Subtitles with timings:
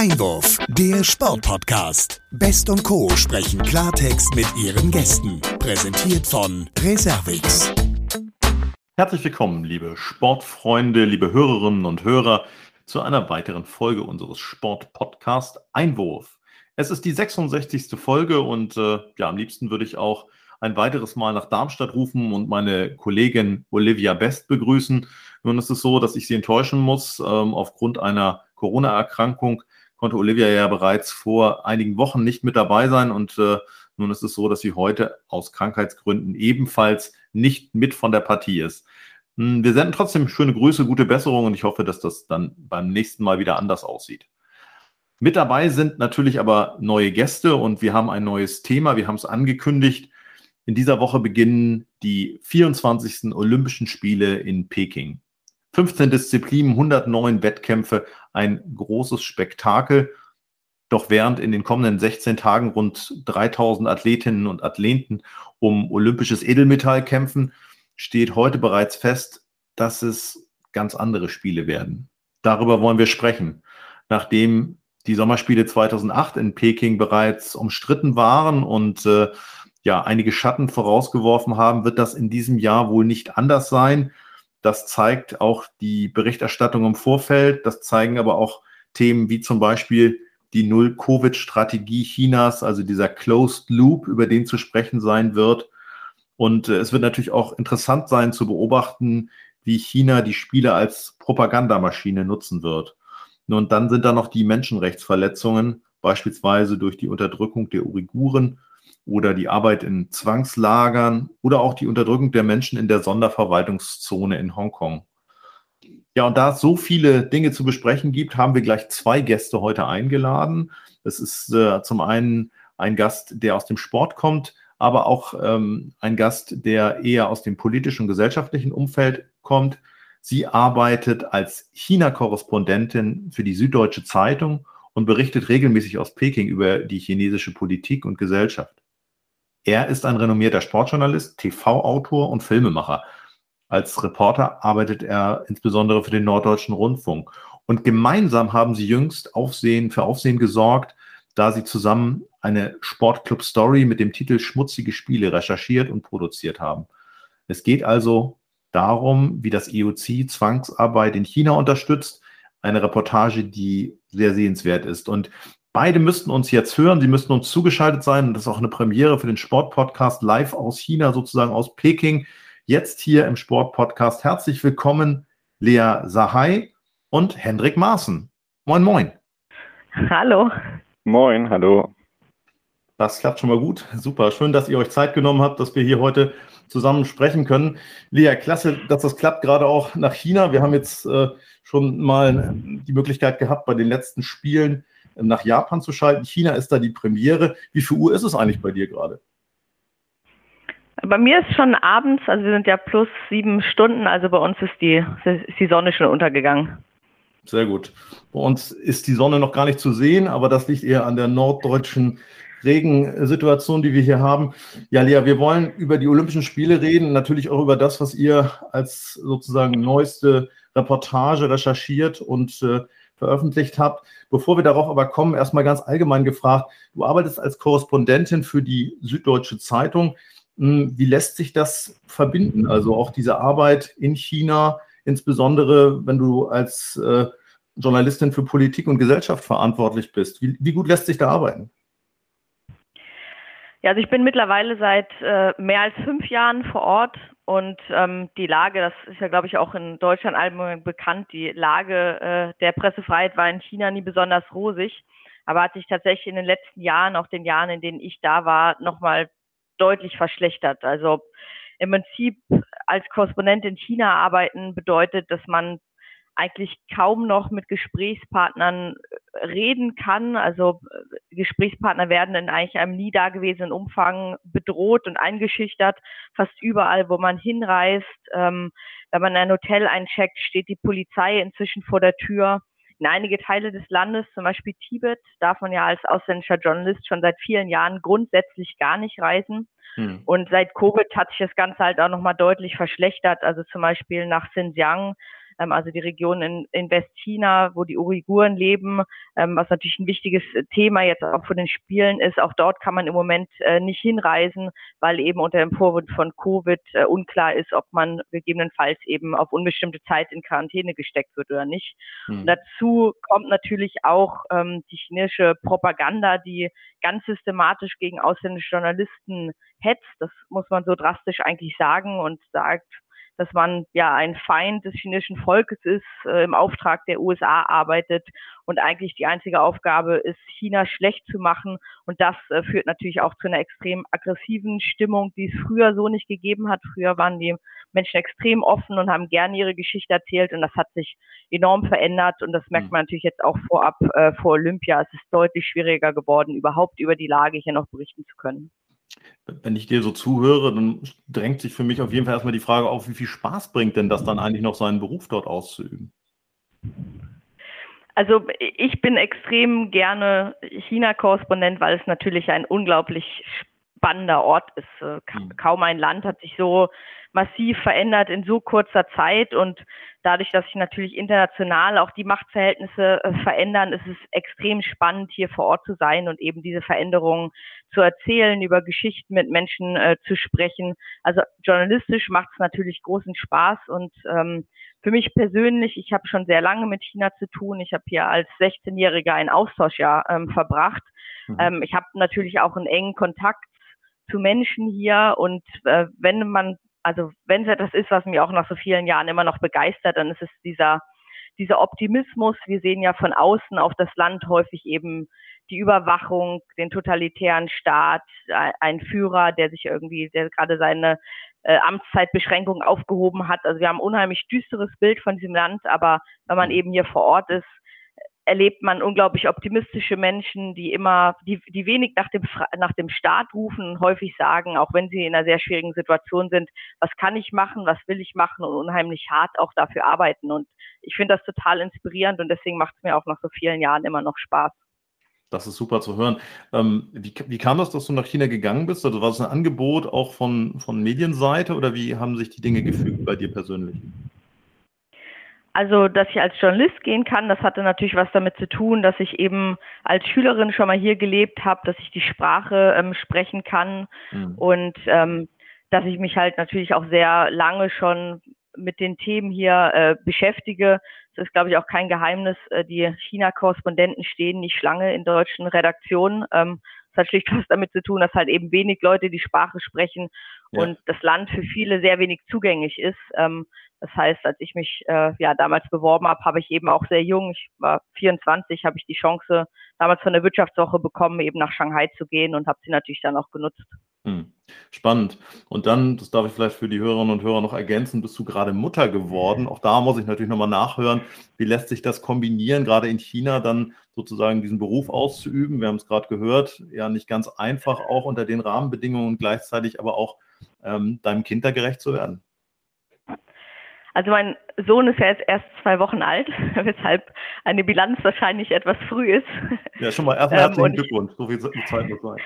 [0.00, 2.22] Einwurf, der Sportpodcast.
[2.30, 3.10] Best und Co.
[3.16, 5.42] sprechen Klartext mit ihren Gästen.
[5.58, 7.70] Präsentiert von Reservix.
[8.96, 12.46] Herzlich willkommen, liebe Sportfreunde, liebe Hörerinnen und Hörer,
[12.86, 16.38] zu einer weiteren Folge unseres Sportpodcast Einwurf.
[16.76, 17.90] Es ist die 66.
[18.00, 20.28] Folge und äh, ja, am liebsten würde ich auch
[20.60, 25.06] ein weiteres Mal nach Darmstadt rufen und meine Kollegin Olivia Best begrüßen.
[25.42, 27.18] Nun ist es so, dass ich sie enttäuschen muss.
[27.18, 29.62] Ähm, aufgrund einer Corona-Erkrankung
[30.00, 33.58] konnte Olivia ja bereits vor einigen Wochen nicht mit dabei sein und äh,
[33.98, 38.62] nun ist es so, dass sie heute aus Krankheitsgründen ebenfalls nicht mit von der Partie
[38.62, 38.86] ist.
[39.36, 42.88] Hm, wir senden trotzdem schöne Grüße, gute Besserung und ich hoffe, dass das dann beim
[42.88, 44.26] nächsten Mal wieder anders aussieht.
[45.20, 48.96] Mit dabei sind natürlich aber neue Gäste und wir haben ein neues Thema.
[48.96, 50.10] Wir haben es angekündigt.
[50.64, 53.34] In dieser Woche beginnen die 24.
[53.34, 55.20] Olympischen Spiele in Peking.
[55.80, 60.12] 15 Disziplinen, 109 Wettkämpfe, ein großes Spektakel.
[60.90, 65.22] Doch während in den kommenden 16 Tagen rund 3000 Athletinnen und Athleten
[65.58, 67.54] um olympisches Edelmetall kämpfen,
[67.96, 72.10] steht heute bereits fest, dass es ganz andere Spiele werden.
[72.42, 73.62] Darüber wollen wir sprechen.
[74.10, 79.28] Nachdem die Sommerspiele 2008 in Peking bereits umstritten waren und äh,
[79.82, 84.12] ja einige Schatten vorausgeworfen haben, wird das in diesem Jahr wohl nicht anders sein.
[84.62, 87.64] Das zeigt auch die Berichterstattung im Vorfeld.
[87.64, 90.20] Das zeigen aber auch Themen wie zum Beispiel
[90.52, 95.70] die Null-Covid-Strategie Chinas, also dieser Closed Loop, über den zu sprechen sein wird.
[96.36, 99.30] Und äh, es wird natürlich auch interessant sein zu beobachten,
[99.62, 102.96] wie China die Spiele als Propagandamaschine nutzen wird.
[103.46, 108.58] Und dann sind da noch die Menschenrechtsverletzungen, beispielsweise durch die Unterdrückung der Uiguren
[109.06, 114.56] oder die Arbeit in Zwangslagern oder auch die Unterdrückung der Menschen in der Sonderverwaltungszone in
[114.56, 115.04] Hongkong.
[116.16, 119.60] Ja, und da es so viele Dinge zu besprechen gibt, haben wir gleich zwei Gäste
[119.60, 120.72] heute eingeladen.
[121.04, 125.92] Es ist äh, zum einen ein Gast, der aus dem Sport kommt, aber auch ähm,
[126.00, 129.78] ein Gast, der eher aus dem politischen und gesellschaftlichen Umfeld kommt.
[130.20, 136.98] Sie arbeitet als China-Korrespondentin für die Süddeutsche Zeitung und berichtet regelmäßig aus Peking über die
[136.98, 138.82] chinesische Politik und Gesellschaft.
[139.64, 143.02] Er ist ein renommierter Sportjournalist, TV-Autor und Filmemacher.
[143.68, 147.30] Als Reporter arbeitet er insbesondere für den Norddeutschen Rundfunk.
[147.66, 150.96] Und gemeinsam haben sie jüngst Aufsehen, für Aufsehen gesorgt,
[151.34, 156.86] da sie zusammen eine Sportclub-Story mit dem Titel Schmutzige Spiele recherchiert und produziert haben.
[157.46, 158.38] Es geht also
[158.72, 162.22] darum, wie das IOC Zwangsarbeit in China unterstützt.
[162.62, 165.08] Eine Reportage, die sehr sehenswert ist.
[165.08, 165.30] Und
[165.72, 168.26] Beide müssten uns jetzt hören, sie müssten uns zugeschaltet sein.
[168.26, 172.26] Und das ist auch eine Premiere für den Sportpodcast live aus China, sozusagen aus Peking.
[172.66, 174.24] Jetzt hier im Sportpodcast.
[174.24, 175.28] Herzlich willkommen,
[175.60, 176.72] Lea Sahai
[177.08, 178.28] und Hendrik Maaßen.
[178.64, 179.12] Moin, moin.
[179.94, 180.50] Hallo.
[181.04, 181.94] Moin, hallo.
[182.96, 183.86] Das klappt schon mal gut.
[183.94, 184.32] Super.
[184.32, 186.34] Schön, dass ihr euch Zeit genommen habt, dass wir hier heute
[186.66, 187.78] zusammen sprechen können.
[188.10, 190.50] Lea, klasse, dass das klappt, gerade auch nach China.
[190.50, 191.28] Wir haben jetzt äh,
[191.62, 194.84] schon mal die Möglichkeit gehabt, bei den letzten Spielen
[195.20, 196.24] nach Japan zu schalten.
[196.24, 197.56] China ist da die Premiere.
[197.72, 199.20] Wie viel Uhr ist es eigentlich bei dir gerade?
[201.02, 204.56] Bei mir ist schon abends, also wir sind ja plus sieben Stunden, also bei uns
[204.60, 206.76] ist die, ist die Sonne schon untergegangen.
[207.46, 207.92] Sehr gut.
[208.32, 211.16] Bei uns ist die Sonne noch gar nicht zu sehen, aber das liegt eher an
[211.16, 212.18] der norddeutschen
[212.64, 214.52] Regensituation, die wir hier haben.
[214.90, 218.50] Ja, Lea, wir wollen über die Olympischen Spiele reden, natürlich auch über das, was ihr
[218.72, 222.80] als sozusagen neueste Reportage recherchiert und äh,
[223.20, 224.04] veröffentlicht habt.
[224.30, 228.96] Bevor wir darauf aber kommen, erstmal ganz allgemein gefragt, du arbeitest als Korrespondentin für die
[229.02, 230.16] Süddeutsche Zeitung.
[230.58, 232.66] Hm, wie lässt sich das verbinden?
[232.66, 237.26] Also auch diese Arbeit in China, insbesondere wenn du als äh,
[237.76, 240.42] Journalistin für Politik und Gesellschaft verantwortlich bist.
[240.42, 241.70] Wie, wie gut lässt sich da arbeiten?
[243.82, 247.16] Ja, also ich bin mittlerweile seit äh, mehr als fünf Jahren vor Ort
[247.50, 251.50] und ähm, die Lage, das ist ja, glaube ich, auch in Deutschland allgemein bekannt, die
[251.50, 255.02] Lage äh, der Pressefreiheit war in China nie besonders rosig,
[255.46, 258.44] aber hat sich tatsächlich in den letzten Jahren, auch den Jahren, in denen ich da
[258.44, 259.30] war, nochmal
[259.78, 260.84] deutlich verschlechtert.
[260.84, 261.22] Also
[261.80, 262.36] im Prinzip
[262.86, 265.80] als Korrespondent in China arbeiten bedeutet, dass man
[266.36, 270.36] eigentlich kaum noch mit Gesprächspartnern äh, reden kann.
[270.36, 275.98] Also äh, Gesprächspartner werden in eigentlich einem nie dagewesenen Umfang bedroht und eingeschüchtert.
[276.34, 278.70] Fast überall, wo man hinreist, ähm,
[279.12, 282.60] wenn man ein Hotel eincheckt, steht die Polizei inzwischen vor der Tür.
[282.98, 287.22] In einige Teile des Landes, zum Beispiel Tibet, darf man ja als ausländischer Journalist schon
[287.22, 289.68] seit vielen Jahren grundsätzlich gar nicht reisen.
[289.94, 290.22] Hm.
[290.26, 293.42] Und seit Covid hat sich das Ganze halt auch nochmal deutlich verschlechtert.
[293.42, 295.14] Also zum Beispiel nach Xinjiang
[295.68, 299.02] also die Region in, in Westchina, wo die Uiguren leben,
[299.36, 300.42] ähm, was natürlich ein wichtiges
[300.72, 302.38] Thema jetzt auch für den Spielen ist.
[302.40, 304.70] Auch dort kann man im Moment äh, nicht hinreisen,
[305.00, 309.52] weil eben unter dem Vorwurf von Covid äh, unklar ist, ob man gegebenenfalls eben auf
[309.52, 311.94] unbestimmte Zeit in Quarantäne gesteckt wird oder nicht.
[312.28, 312.46] Mhm.
[312.46, 316.70] dazu kommt natürlich auch ähm, die chinesische Propaganda, die
[317.02, 320.04] ganz systematisch gegen ausländische Journalisten hetzt.
[320.18, 322.86] Das muss man so drastisch eigentlich sagen und sagt,
[323.40, 328.28] dass man ja ein Feind des chinesischen Volkes ist, äh, im Auftrag der USA arbeitet
[328.66, 331.78] und eigentlich die einzige Aufgabe ist, China schlecht zu machen.
[332.04, 336.08] Und das äh, führt natürlich auch zu einer extrem aggressiven Stimmung, die es früher so
[336.08, 336.82] nicht gegeben hat.
[336.92, 337.56] Früher waren die
[337.94, 341.16] Menschen extrem offen und haben gerne ihre Geschichte erzählt und das hat sich
[341.50, 342.90] enorm verändert und das merkt hm.
[342.90, 345.00] man natürlich jetzt auch vorab äh, vor Olympia.
[345.00, 348.70] Es ist deutlich schwieriger geworden, überhaupt über die Lage hier noch berichten zu können.
[349.62, 352.60] Wenn ich dir so zuhöre, dann drängt sich für mich auf jeden Fall erstmal die
[352.60, 356.12] Frage auf, wie viel Spaß bringt denn das dann eigentlich noch, seinen Beruf dort auszuüben?
[358.14, 360.54] Also ich bin extrem gerne
[360.88, 363.24] China-Korrespondent, weil es natürlich ein unglaublich
[364.00, 365.02] spannender Ort ist.
[365.02, 365.56] Äh, hm.
[365.56, 366.88] Kaum ein Land hat sich so
[367.32, 369.78] massiv verändert in so kurzer Zeit und
[370.22, 375.48] dadurch, dass sich natürlich international auch die Machtverhältnisse äh, verändern, ist es extrem spannend, hier
[375.48, 377.50] vor Ort zu sein und eben diese Veränderungen
[377.94, 380.94] zu erzählen, über Geschichten mit Menschen äh, zu sprechen.
[381.22, 384.66] Also journalistisch macht es natürlich großen Spaß und ähm,
[385.02, 387.80] für mich persönlich, ich habe schon sehr lange mit China zu tun.
[387.80, 391.02] Ich habe hier als 16-Jähriger ein Austauschjahr ähm, verbracht.
[391.46, 391.56] Mhm.
[391.58, 393.64] Ähm, ich habe natürlich auch einen engen Kontakt
[394.30, 398.52] zu Menschen hier und äh, wenn man also wenn es etwas ist, was mich auch
[398.52, 401.00] nach so vielen Jahren immer noch begeistert, dann ist es dieser,
[401.58, 402.56] dieser Optimismus.
[402.66, 405.28] Wir sehen ja von außen auf das Land häufig eben
[405.70, 408.22] die Überwachung, den totalitären Staat,
[408.80, 411.18] ein Führer, der sich irgendwie, der gerade seine
[411.62, 413.60] äh, Amtszeitbeschränkungen aufgehoben hat.
[413.64, 417.04] Also wir haben ein unheimlich düsteres Bild von diesem Land, aber wenn man eben hier
[417.04, 417.68] vor Ort ist,
[418.44, 422.42] erlebt man unglaublich optimistische Menschen, die immer, die, die wenig nach dem,
[422.78, 426.48] nach dem Staat rufen und häufig sagen, auch wenn sie in einer sehr schwierigen Situation
[426.50, 426.68] sind,
[427.00, 430.50] was kann ich machen, was will ich machen und unheimlich hart auch dafür arbeiten.
[430.50, 430.66] Und
[431.02, 434.04] ich finde das total inspirierend und deswegen macht es mir auch nach so vielen Jahren
[434.04, 434.72] immer noch Spaß.
[435.50, 436.36] Das ist super zu hören.
[436.72, 439.04] Ähm, wie, wie, kam das, dass du nach China gegangen bist?
[439.04, 442.84] Also war es ein Angebot auch von, von Medienseite oder wie haben sich die Dinge
[442.84, 443.96] gefügt bei dir persönlich?
[445.72, 449.14] Also, dass ich als Journalist gehen kann, das hatte natürlich was damit zu tun, dass
[449.20, 453.62] ich eben als Schülerin schon mal hier gelebt habe, dass ich die Sprache ähm, sprechen
[453.62, 454.54] kann mhm.
[454.56, 455.48] und ähm,
[455.90, 458.42] dass ich mich halt natürlich auch sehr lange schon
[458.76, 461.00] mit den Themen hier äh, beschäftige.
[461.36, 462.56] Das ist, glaube ich, auch kein Geheimnis.
[462.70, 466.44] Äh, die China-Korrespondenten stehen nicht lange in deutschen Redaktionen.
[466.52, 466.80] Ähm,
[467.20, 470.28] hat schlicht was damit zu tun, dass halt eben wenig Leute die Sprache sprechen
[470.72, 470.82] ja.
[470.82, 473.18] und das Land für viele sehr wenig zugänglich ist.
[473.36, 473.66] Ähm,
[474.00, 477.22] das heißt, als ich mich äh, ja damals beworben habe, habe ich eben auch sehr
[477.22, 479.66] jung, ich war 24, habe ich die Chance
[480.00, 483.36] damals von der Wirtschaftswoche bekommen, eben nach Shanghai zu gehen und habe sie natürlich dann
[483.36, 483.84] auch genutzt.
[484.24, 484.52] Hm.
[484.90, 485.38] Spannend.
[485.68, 488.44] Und dann, das darf ich vielleicht für die Hörerinnen und Hörer noch ergänzen, bist du
[488.44, 489.66] gerade Mutter geworden.
[489.66, 491.22] Auch da muss ich natürlich nochmal nachhören,
[491.56, 495.80] wie lässt sich das kombinieren, gerade in China dann sozusagen diesen Beruf auszuüben.
[495.80, 500.00] Wir haben es gerade gehört, ja nicht ganz einfach auch unter den Rahmenbedingungen und gleichzeitig
[500.00, 500.36] aber auch
[500.82, 502.42] ähm, deinem Kind da gerecht zu werden.
[504.14, 507.32] Also mein Sohn ist ja jetzt erst zwei Wochen alt, weshalb
[507.64, 509.46] eine Bilanz wahrscheinlich etwas früh ist.
[509.98, 511.32] Ja, schon mal erstmal ähm, herzlichen Glückwunsch.
[511.36, 512.38] So viel Zeit muss sein.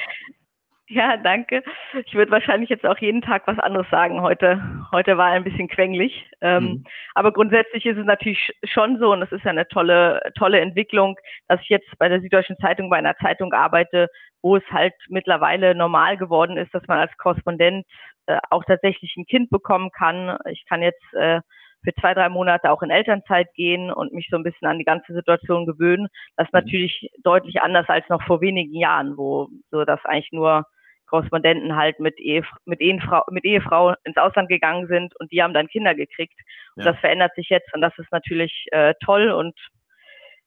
[0.88, 1.62] Ja, danke.
[2.04, 4.20] Ich würde wahrscheinlich jetzt auch jeden Tag was anderes sagen.
[4.20, 6.30] Heute, heute war ein bisschen quengelig.
[6.42, 6.84] Ähm, mhm.
[7.14, 11.16] Aber grundsätzlich ist es natürlich schon so, und das ist ja eine tolle, tolle Entwicklung,
[11.48, 14.10] dass ich jetzt bei der Süddeutschen Zeitung bei einer Zeitung arbeite,
[14.44, 17.86] wo es halt mittlerweile normal geworden ist, dass man als Korrespondent
[18.26, 20.36] äh, auch tatsächlich ein Kind bekommen kann.
[20.50, 21.40] Ich kann jetzt äh,
[21.82, 24.84] für zwei, drei Monate auch in Elternzeit gehen und mich so ein bisschen an die
[24.84, 26.08] ganze Situation gewöhnen.
[26.36, 26.60] Das ist mhm.
[26.60, 30.66] natürlich deutlich anders als noch vor wenigen Jahren, wo so das eigentlich nur
[31.06, 35.54] Korrespondenten halt mit, Ehef mit, Ehefrau, mit Ehefrau ins Ausland gegangen sind und die haben
[35.54, 36.38] dann Kinder gekriegt.
[36.76, 36.92] Und ja.
[36.92, 39.58] das verändert sich jetzt und das ist natürlich äh, toll und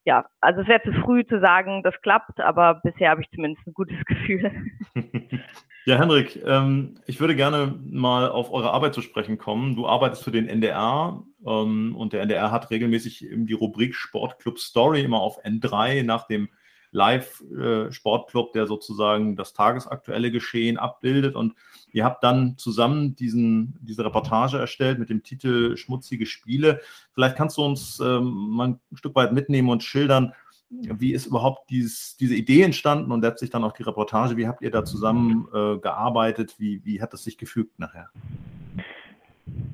[0.08, 3.68] ja, also es wäre zu früh zu sagen, das klappt, aber bisher habe ich zumindest
[3.68, 4.52] ein gutes Gefühl.
[5.86, 9.78] Ja, Henrik, ähm, ich würde gerne mal auf eure Arbeit zu sprechen kommen.
[9.78, 15.00] Du arbeitest für den NDR ähm, und der NDR hat regelmäßig die Rubrik Sportclub Story
[15.00, 16.50] immer auf N3 nach dem
[16.92, 21.36] Live-Sportclub, äh, der sozusagen das tagesaktuelle Geschehen abbildet.
[21.36, 21.54] Und
[21.92, 26.82] ihr habt dann zusammen diesen, diese Reportage erstellt mit dem Titel Schmutzige Spiele.
[27.14, 30.34] Vielleicht kannst du uns ähm, mal ein Stück weit mitnehmen und schildern,
[30.70, 34.36] wie ist überhaupt dieses, diese Idee entstanden und letztlich dann auch die Reportage?
[34.36, 36.56] Wie habt ihr da zusammen äh, gearbeitet?
[36.58, 38.10] Wie, wie hat es sich gefügt nachher?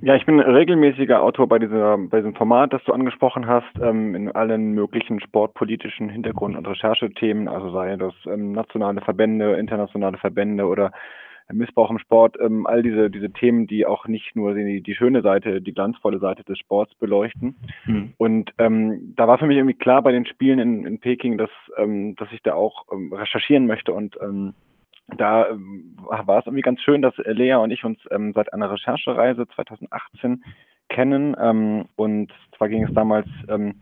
[0.01, 4.15] Ja, ich bin regelmäßiger Autor bei, dieser, bei diesem Format, das du angesprochen hast, ähm,
[4.15, 10.65] in allen möglichen sportpolitischen Hintergrund- und Recherchethemen, also sei das ähm, nationale Verbände, internationale Verbände
[10.65, 10.91] oder
[11.51, 15.21] Missbrauch im Sport, ähm, all diese, diese Themen, die auch nicht nur die, die schöne
[15.21, 17.55] Seite, die glanzvolle Seite des Sports beleuchten.
[17.85, 18.13] Mhm.
[18.17, 21.49] Und ähm, da war für mich irgendwie klar bei den Spielen in, in Peking, dass,
[21.77, 24.53] ähm, dass ich da auch ähm, recherchieren möchte und ähm,
[25.07, 28.71] da ähm, war es irgendwie ganz schön, dass Lea und ich uns ähm, seit einer
[28.71, 30.43] Recherchereise 2018
[30.89, 31.35] kennen.
[31.39, 33.75] Ähm, und zwar ging es damals ähm,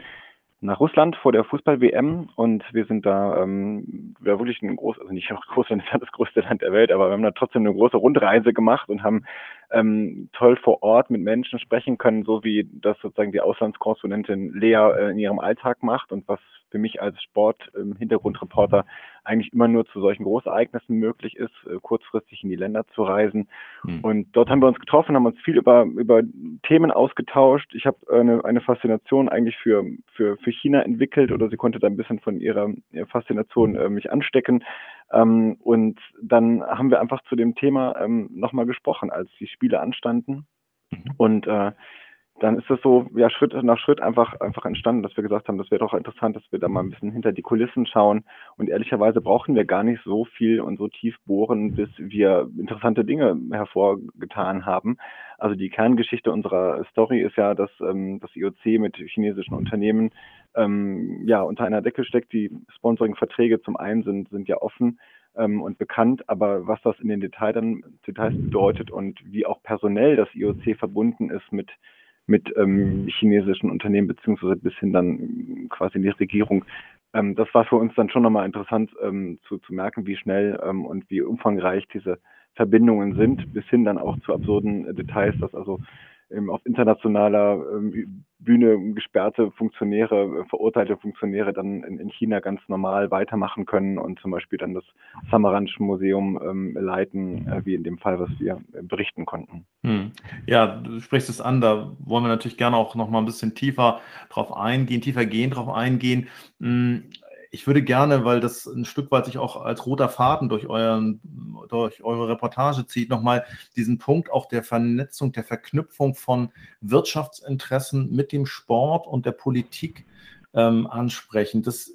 [0.64, 5.12] nach Russland vor der Fußball-WM und wir sind da ähm, ja, wirklich ein groß, also
[5.12, 7.74] nicht Russland ist ja das größte Land der Welt, aber wir haben da trotzdem eine
[7.74, 9.26] große Rundreise gemacht und haben
[9.72, 14.76] ähm, toll vor Ort mit Menschen sprechen können, so wie das sozusagen die Auslandskorrespondentin Lea
[14.76, 18.86] äh, in ihrem Alltag macht und was für mich als Sport-Hintergrundreporter ähm,
[19.24, 23.48] eigentlich immer nur zu solchen Großereignissen möglich ist, äh, kurzfristig in die Länder zu reisen.
[23.84, 24.00] Mhm.
[24.02, 26.22] Und dort haben wir uns getroffen, haben uns viel über, über
[26.64, 27.74] Themen ausgetauscht.
[27.76, 31.88] Ich habe eine, eine Faszination eigentlich für, für, für China entwickelt oder sie konnte da
[31.88, 34.64] ein bisschen von ihrer, ihrer Faszination äh, mich anstecken.
[35.12, 39.80] Ähm, und dann haben wir einfach zu dem Thema ähm, nochmal gesprochen, als die Spiele
[39.80, 40.46] anstanden.
[40.92, 41.04] Mhm.
[41.18, 41.72] Und äh,
[42.42, 45.60] dann ist das so, ja, Schritt nach Schritt einfach, einfach entstanden, dass wir gesagt haben,
[45.60, 48.24] das wäre doch interessant, dass wir da mal ein bisschen hinter die Kulissen schauen.
[48.58, 53.06] Und ehrlicherweise brauchen wir gar nicht so viel und so tief bohren, bis wir interessante
[53.06, 54.98] Dinge hervorgetan haben.
[55.38, 60.10] Also die Kerngeschichte unserer Story ist ja, dass ähm, das IOC mit chinesischen Unternehmen
[60.56, 62.34] ähm, ja unter einer Decke steckt.
[62.34, 65.00] Die Sponsoring-Verträge zum einen sind, sind ja offen
[65.36, 69.62] ähm, und bekannt, aber was das in den Detail dann, Details bedeutet und wie auch
[69.62, 71.70] personell das IOC verbunden ist mit
[72.32, 76.66] mit ähm, chinesischen Unternehmen beziehungsweise bis hin dann quasi in die Regierung.
[77.14, 80.60] Ähm, das war für uns dann schon nochmal interessant ähm, zu, zu merken, wie schnell
[80.64, 82.18] ähm, und wie umfangreich diese
[82.56, 85.80] Verbindungen sind, bis hin dann auch zu absurden Details, dass also
[86.34, 92.60] ähm, auf internationaler ähm, Bühne gesperrte Funktionäre, äh, verurteilte Funktionäre dann in, in, China ganz
[92.68, 94.84] normal weitermachen können und zum Beispiel dann das
[95.30, 99.66] Samaranch-Museum ähm, leiten, äh, wie in dem Fall, was wir äh, berichten konnten.
[99.84, 100.12] Hm.
[100.48, 103.54] Ja, du sprichst es an, da wollen wir natürlich gerne auch noch mal ein bisschen
[103.54, 106.28] tiefer drauf eingehen, tiefer gehen, drauf eingehen.
[106.60, 107.04] Hm
[107.52, 111.20] ich würde gerne, weil das ein Stück weit sich auch als roter Faden durch, euren,
[111.68, 118.32] durch eure Reportage zieht, nochmal diesen Punkt auch der Vernetzung, der Verknüpfung von Wirtschaftsinteressen mit
[118.32, 120.06] dem Sport und der Politik
[120.54, 121.62] ähm, ansprechen.
[121.62, 121.92] Das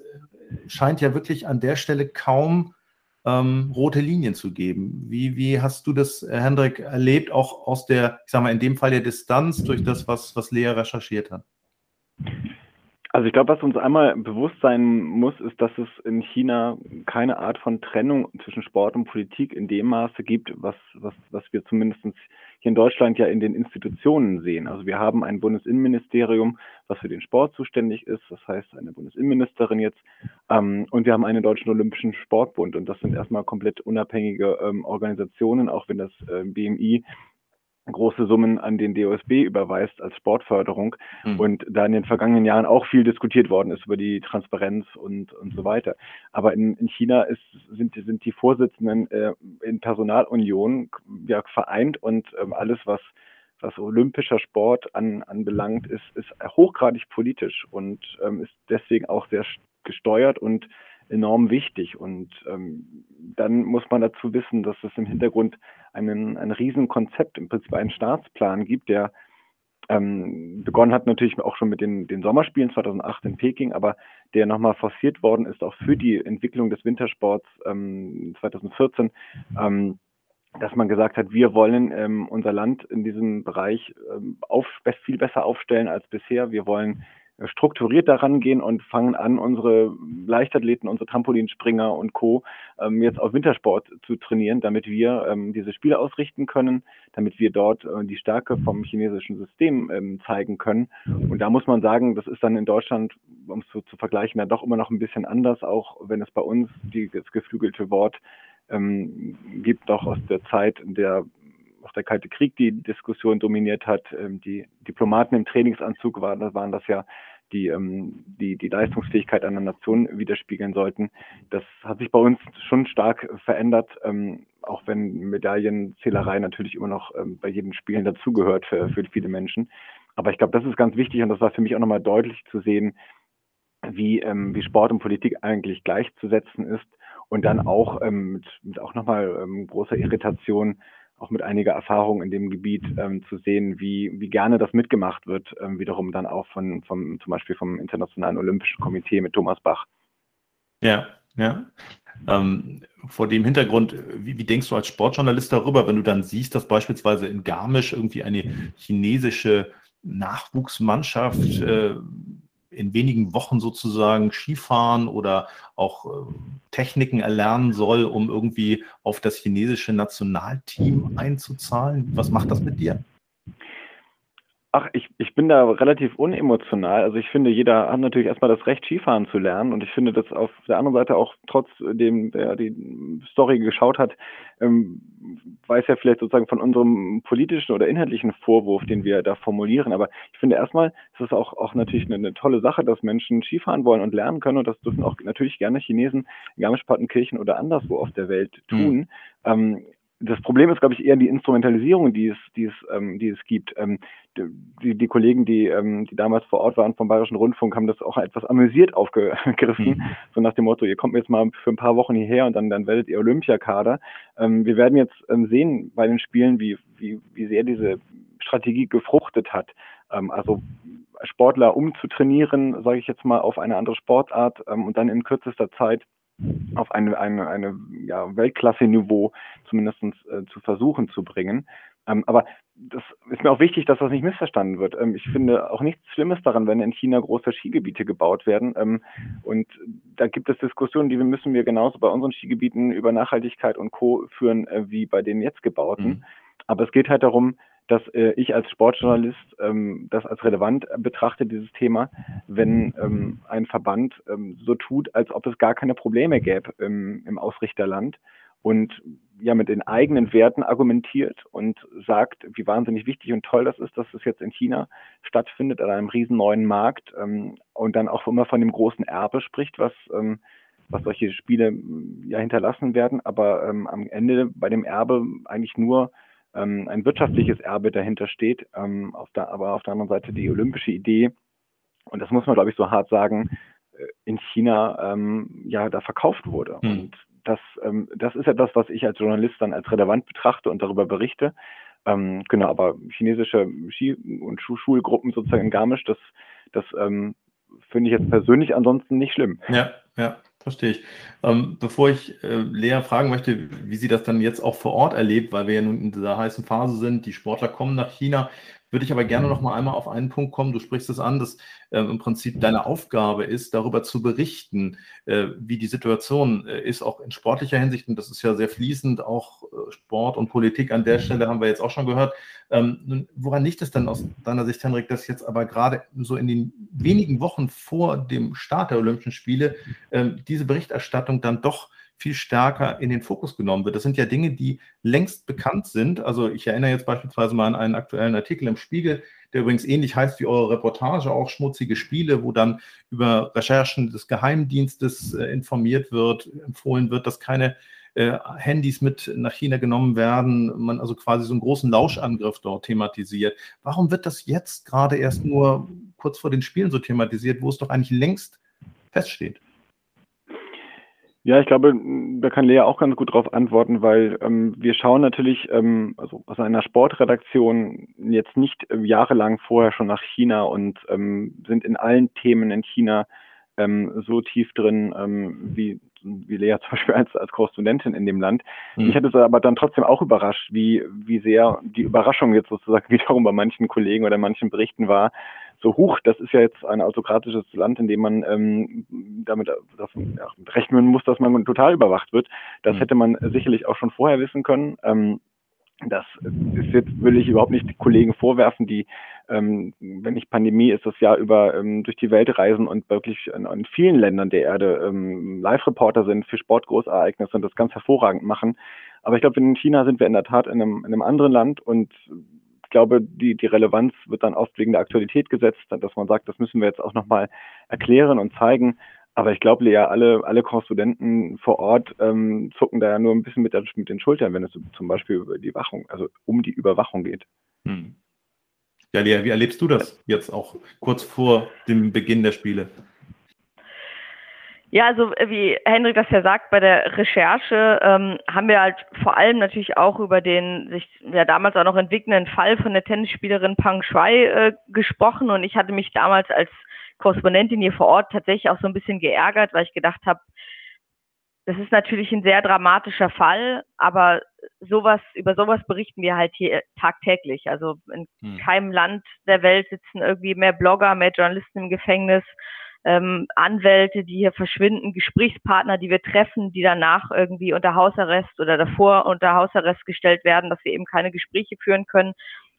[0.66, 2.74] scheint ja wirklich an der Stelle kaum
[3.24, 5.06] ähm, rote Linien zu geben.
[5.08, 8.76] Wie, wie hast du das, Hendrik, erlebt, auch aus der, ich sag mal, in dem
[8.76, 11.44] Fall der Distanz durch das, was, was Lea recherchiert hat?
[13.16, 17.38] Also ich glaube, was uns einmal bewusst sein muss, ist, dass es in China keine
[17.38, 21.64] Art von Trennung zwischen Sport und Politik in dem Maße gibt, was, was, was wir
[21.64, 22.12] zumindest hier
[22.68, 24.66] in Deutschland ja in den Institutionen sehen.
[24.66, 26.58] Also wir haben ein Bundesinnenministerium,
[26.88, 29.98] was für den Sport zuständig ist, das heißt eine Bundesinnenministerin jetzt,
[30.50, 32.76] ähm, und wir haben einen Deutschen Olympischen Sportbund.
[32.76, 37.02] Und das sind erstmal komplett unabhängige ähm, Organisationen, auch wenn das äh, BMI
[37.92, 41.40] große Summen an den DOSB überweist als Sportförderung mhm.
[41.40, 45.32] und da in den vergangenen Jahren auch viel diskutiert worden ist über die Transparenz und,
[45.32, 45.96] und so weiter.
[46.32, 50.90] Aber in, in China ist, sind, sind die Vorsitzenden äh, in Personalunion
[51.26, 53.00] ja vereint und ähm, alles, was
[53.60, 59.46] was olympischer Sport an, anbelangt, ist, ist hochgradig politisch und ähm, ist deswegen auch sehr
[59.82, 60.68] gesteuert und
[61.08, 61.98] enorm wichtig.
[61.98, 65.56] Und ähm, dann muss man dazu wissen, dass es im Hintergrund
[65.96, 69.12] einen, ein Riesenkonzept, im Prinzip einen Staatsplan gibt, der
[69.88, 73.96] ähm, begonnen hat natürlich auch schon mit den, den Sommerspielen 2008 in Peking, aber
[74.34, 79.10] der nochmal forciert worden ist, auch für die Entwicklung des Wintersports ähm, 2014,
[79.58, 79.98] ähm,
[80.58, 84.66] dass man gesagt hat, wir wollen ähm, unser Land in diesem Bereich ähm, auf,
[85.04, 86.50] viel besser aufstellen als bisher.
[86.50, 87.04] Wir wollen
[87.44, 89.94] strukturiert daran gehen und fangen an, unsere
[90.26, 92.42] Leichtathleten, unsere Trampolinspringer und Co.
[92.80, 97.50] Ähm, jetzt auf Wintersport zu trainieren, damit wir ähm, diese Spiele ausrichten können, damit wir
[97.50, 100.88] dort äh, die Stärke vom chinesischen System ähm, zeigen können.
[101.06, 103.12] Und da muss man sagen, das ist dann in Deutschland,
[103.46, 106.30] um es so zu vergleichen, ja doch immer noch ein bisschen anders, auch wenn es
[106.30, 108.16] bei uns die, das geflügelte Wort
[108.70, 111.24] ähm, gibt, auch aus der Zeit, der
[111.86, 114.02] auch der Kalte Krieg die Diskussion dominiert hat.
[114.12, 117.06] Ähm, die Diplomaten im Trainingsanzug waren, waren das ja,
[117.52, 121.10] die, ähm, die die Leistungsfähigkeit einer Nation widerspiegeln sollten.
[121.50, 122.38] Das hat sich bei uns
[122.68, 128.88] schon stark verändert, ähm, auch wenn Medaillenzählerei natürlich immer noch bei jedem Spielen dazugehört für,
[128.88, 129.70] für viele Menschen.
[130.16, 132.42] Aber ich glaube, das ist ganz wichtig und das war für mich auch nochmal deutlich
[132.50, 132.96] zu sehen,
[133.88, 136.88] wie, wie Sport und Politik eigentlich gleichzusetzen ist
[137.28, 140.82] und dann auch ähm, mit, mit auch nochmal ähm, großer Irritation
[141.18, 145.26] auch mit einiger Erfahrung in dem Gebiet ähm, zu sehen, wie, wie gerne das mitgemacht
[145.26, 149.58] wird, ähm, wiederum dann auch von, vom, zum Beispiel vom Internationalen Olympischen Komitee mit Thomas
[149.60, 149.86] Bach.
[150.82, 151.06] Ja,
[151.36, 151.66] ja.
[152.28, 156.54] Ähm, vor dem Hintergrund, wie, wie, denkst du als Sportjournalist darüber, wenn du dann siehst,
[156.54, 159.70] dass beispielsweise in Garmisch irgendwie eine chinesische
[160.02, 161.94] Nachwuchsmannschaft äh,
[162.76, 166.08] in wenigen Wochen sozusagen Skifahren oder auch äh,
[166.70, 172.10] Techniken erlernen soll, um irgendwie auf das chinesische Nationalteam einzuzahlen?
[172.14, 173.02] Was macht das mit dir?
[174.72, 177.02] Ach, ich, ich bin da relativ unemotional.
[177.02, 179.72] Also ich finde, jeder hat natürlich erstmal das Recht, Skifahren zu lernen.
[179.72, 182.74] Und ich finde, dass auf der anderen Seite auch trotzdem, der die
[183.30, 184.12] Story geschaut hat,
[184.60, 185.00] ähm,
[185.66, 189.92] weiß ja vielleicht sozusagen von unserem politischen oder inhaltlichen Vorwurf, den wir da formulieren.
[189.94, 193.42] Aber ich finde erstmal, es ist auch, auch natürlich eine, eine, tolle Sache, dass Menschen
[193.42, 194.58] Skifahren wollen und lernen können.
[194.58, 198.96] Und das dürfen auch natürlich gerne Chinesen in Garmisch-Partenkirchen oder anderswo auf der Welt tun.
[198.96, 199.08] Mhm.
[199.44, 199.86] Ähm,
[200.20, 203.38] das Problem ist, glaube ich, eher die Instrumentalisierung, die es, die es, ähm, die es
[203.44, 203.74] gibt.
[203.76, 203.98] Ähm,
[204.82, 208.00] die, die Kollegen, die, ähm, die damals vor Ort waren vom Bayerischen Rundfunk, haben das
[208.02, 209.76] auch etwas amüsiert aufgegriffen.
[209.96, 210.02] Mhm.
[210.34, 212.70] So nach dem Motto, ihr kommt jetzt mal für ein paar Wochen hierher und dann,
[212.70, 214.00] dann werdet ihr Olympiakader.
[214.38, 217.98] Ähm, wir werden jetzt ähm, sehen bei den Spielen, wie, wie, wie sehr diese
[218.40, 219.70] Strategie gefruchtet hat.
[220.10, 220.62] Ähm, also
[221.22, 225.70] Sportler umzutrainieren, sage ich jetzt mal, auf eine andere Sportart ähm, und dann in kürzester
[225.72, 226.02] Zeit
[226.74, 229.32] auf eine, eine, eine ja, Weltklasse-Niveau
[229.68, 231.66] zumindest äh, zu versuchen zu bringen.
[232.06, 232.44] Ähm, aber
[232.76, 234.94] das ist mir auch wichtig, dass das nicht missverstanden wird.
[235.00, 238.74] Ähm, ich finde auch nichts Schlimmes daran, wenn in China große Skigebiete gebaut werden.
[238.76, 239.02] Ähm,
[239.42, 239.66] und
[240.16, 244.26] da gibt es Diskussionen, die müssen wir genauso bei unseren Skigebieten über Nachhaltigkeit und Co.
[244.30, 246.06] führen, äh, wie bei den jetzt gebauten.
[246.06, 246.24] Mhm.
[246.66, 247.56] Aber es geht halt darum,
[247.88, 252.10] dass äh, ich als Sportjournalist ähm, das als relevant betrachte, dieses Thema,
[252.46, 257.24] wenn ähm, ein Verband ähm, so tut, als ob es gar keine Probleme gäbe im,
[257.26, 258.16] im Ausrichterland
[258.62, 259.00] und
[259.38, 263.96] ja mit den eigenen Werten argumentiert und sagt, wie wahnsinnig wichtig und toll das ist,
[263.96, 264.88] dass es jetzt in China
[265.22, 269.40] stattfindet, an einem riesen neuen Markt ähm, und dann auch immer von dem großen Erbe
[269.40, 270.40] spricht, was ähm,
[270.88, 271.72] was solche Spiele
[272.26, 276.12] ja hinterlassen werden, aber ähm, am Ende bei dem Erbe eigentlich nur
[276.56, 280.50] ähm, ein wirtschaftliches Erbe dahinter steht, ähm, auf der, aber auf der anderen Seite die
[280.50, 281.30] olympische Idee,
[282.10, 283.50] und das muss man, glaube ich, so hart sagen,
[283.92, 286.78] äh, in China ähm, ja da verkauft wurde.
[286.82, 286.90] Mhm.
[286.90, 290.82] Und das, ähm, das ist etwas, was ich als Journalist dann als relevant betrachte und
[290.82, 291.54] darüber berichte.
[292.04, 296.18] Ähm, genau, aber chinesische Ski- und Schulgruppen sozusagen in Garmisch, das,
[296.72, 297.34] das ähm,
[297.90, 299.60] finde ich jetzt persönlich ansonsten nicht schlimm.
[299.68, 300.36] Ja, ja.
[300.66, 301.04] Verstehe ich.
[301.44, 305.14] Ähm, bevor ich äh, Lea fragen möchte, wie sie das dann jetzt auch vor Ort
[305.14, 308.50] erlebt, weil wir ja nun in dieser heißen Phase sind, die Sportler kommen nach China,
[308.96, 310.72] würde ich aber gerne noch mal einmal auf einen Punkt kommen.
[310.72, 311.58] Du sprichst es an, dass
[311.90, 317.02] äh, im Prinzip deine Aufgabe ist, darüber zu berichten, äh, wie die Situation äh, ist,
[317.02, 318.08] auch in sportlicher Hinsicht.
[318.08, 321.60] Und das ist ja sehr fließend, auch äh, Sport und Politik an der Stelle haben
[321.60, 322.32] wir jetzt auch schon gehört.
[322.70, 326.46] Ähm, woran liegt es denn aus deiner Sicht, Henrik, dass jetzt aber gerade so in
[326.46, 329.76] den wenigen Wochen vor dem Start der Olympischen Spiele
[330.10, 333.94] ähm, diese Berichterstattung dann doch viel stärker in den Fokus genommen wird.
[333.94, 336.20] Das sind ja Dinge, die längst bekannt sind.
[336.20, 340.16] Also ich erinnere jetzt beispielsweise mal an einen aktuellen Artikel im Spiegel, der übrigens ähnlich
[340.16, 346.10] heißt wie eure Reportage, auch schmutzige Spiele, wo dann über Recherchen des Geheimdienstes äh, informiert
[346.10, 347.76] wird, empfohlen wird, dass keine
[348.14, 352.86] äh, Handys mit nach China genommen werden, man also quasi so einen großen Lauschangriff dort
[352.86, 353.58] thematisiert.
[353.82, 357.76] Warum wird das jetzt gerade erst nur kurz vor den Spielen so thematisiert, wo es
[357.76, 358.58] doch eigentlich längst
[359.12, 359.60] feststeht?
[361.46, 361.94] Ja, ich glaube,
[362.40, 366.42] da kann Lea auch ganz gut darauf antworten, weil ähm, wir schauen natürlich ähm, also
[366.46, 371.94] aus einer Sportredaktion jetzt nicht äh, jahrelang vorher schon nach China und ähm, sind in
[371.94, 373.28] allen Themen in China
[373.76, 378.40] ähm, so tief drin, ähm, wie, wie Lea zum Beispiel als, als Korrespondentin in dem
[378.40, 378.62] Land.
[378.96, 379.10] Mhm.
[379.10, 383.06] Ich hatte es aber dann trotzdem auch überrascht, wie, wie sehr die Überraschung jetzt sozusagen
[383.08, 385.30] wiederum bei manchen Kollegen oder manchen Berichten war,
[385.86, 389.06] so hoch, das ist ja jetzt ein autokratisches Land, in dem man ähm,
[389.44, 392.48] damit davon, ja, rechnen muss, dass man total überwacht wird.
[392.82, 392.98] Das mhm.
[392.98, 394.96] hätte man sicherlich auch schon vorher wissen können.
[395.04, 395.40] Ähm,
[396.08, 396.26] das
[396.74, 399.06] ist jetzt, will ich überhaupt nicht Kollegen vorwerfen, die,
[399.48, 403.38] ähm, wenn nicht Pandemie ist, das Jahr über ähm, durch die Welt reisen und wirklich
[403.54, 408.42] in, in vielen Ländern der Erde ähm, Live-Reporter sind für Sportgroßereignisse und das ganz hervorragend
[408.42, 408.76] machen.
[409.22, 411.52] Aber ich glaube, in China sind wir in der Tat in einem, in einem anderen
[411.52, 412.12] Land und
[412.96, 416.58] glaube, die, die Relevanz wird dann oft wegen der Aktualität gesetzt, dass man sagt, das
[416.58, 417.50] müssen wir jetzt auch nochmal
[417.88, 418.98] erklären und zeigen.
[419.34, 423.42] Aber ich glaube, ja, alle, alle Korrespondenten vor Ort ähm, zucken da ja nur ein
[423.42, 426.70] bisschen mit, mit den Schultern, wenn es zum Beispiel über die Wachung, also um die
[426.70, 427.44] Überwachung geht.
[427.86, 428.14] Hm.
[429.14, 432.88] Ja, Lea, wie erlebst du das jetzt auch kurz vor dem Beginn der Spiele?
[434.90, 439.36] Ja, also wie Hendrik das ja sagt, bei der Recherche ähm, haben wir halt vor
[439.36, 443.76] allem natürlich auch über den sich ja damals auch noch entwickelnden Fall von der Tennisspielerin
[443.76, 446.70] Pang Shui äh, gesprochen und ich hatte mich damals als
[447.18, 450.40] Korrespondentin hier vor Ort tatsächlich auch so ein bisschen geärgert, weil ich gedacht habe,
[451.66, 454.40] das ist natürlich ein sehr dramatischer Fall, aber
[454.78, 457.64] sowas, über sowas berichten wir halt hier tagtäglich.
[457.66, 458.58] Also in hm.
[458.58, 462.44] keinem Land der Welt sitzen irgendwie mehr Blogger, mehr Journalisten im Gefängnis
[463.06, 468.76] ähm, Anwälte, die hier verschwinden, Gesprächspartner, die wir treffen, die danach irgendwie unter Hausarrest oder
[468.76, 472.32] davor unter Hausarrest gestellt werden, dass wir eben keine Gespräche führen können.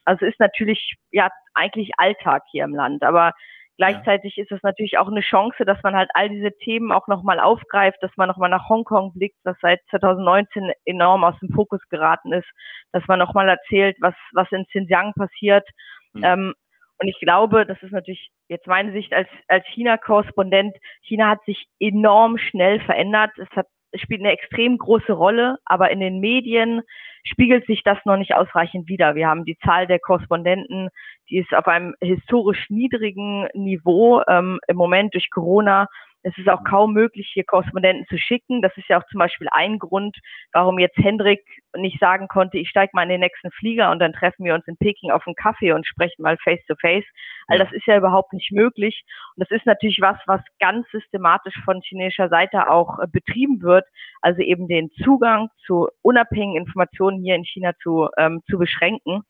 [0.04, 3.32] Also ist natürlich ja eigentlich Alltag hier im Land, aber
[3.78, 7.40] gleichzeitig ist es natürlich auch eine Chance, dass man halt all diese Themen auch nochmal
[7.40, 12.34] aufgreift, dass man nochmal nach Hongkong blickt, das seit 2019 enorm aus dem Fokus geraten
[12.34, 12.48] ist,
[12.92, 15.66] dass man nochmal erzählt, was, was in Xinjiang passiert.
[16.12, 16.24] Mhm.
[16.24, 16.54] Ähm,
[17.00, 20.76] und ich glaube, das ist natürlich jetzt meine Sicht als, als China-Korrespondent.
[21.02, 23.32] China hat sich enorm schnell verändert.
[23.38, 26.82] Es hat, es spielt eine extrem große Rolle, aber in den Medien
[27.24, 29.16] spiegelt sich das noch nicht ausreichend wider.
[29.16, 30.90] Wir haben die Zahl der Korrespondenten,
[31.30, 35.88] die ist auf einem historisch niedrigen Niveau ähm, im Moment durch Corona.
[36.28, 38.62] Es ist auch kaum möglich, hier Korrespondenten zu schicken.
[38.62, 40.18] Das ist ja auch zum Beispiel ein Grund,
[40.52, 41.40] warum jetzt Hendrik
[41.78, 44.68] nicht sagen konnte, ich steige mal in den nächsten Flieger und dann treffen wir uns
[44.68, 47.06] in Peking auf einen Kaffee und sprechen mal face to face.
[47.48, 49.06] All das ist ja überhaupt nicht möglich.
[49.36, 53.86] Und das ist natürlich was, was ganz systematisch von chinesischer Seite auch äh, betrieben wird.
[54.22, 59.24] Also eben den Zugang zu unabhängigen Informationen hier in China zu, ähm, zu beschränken.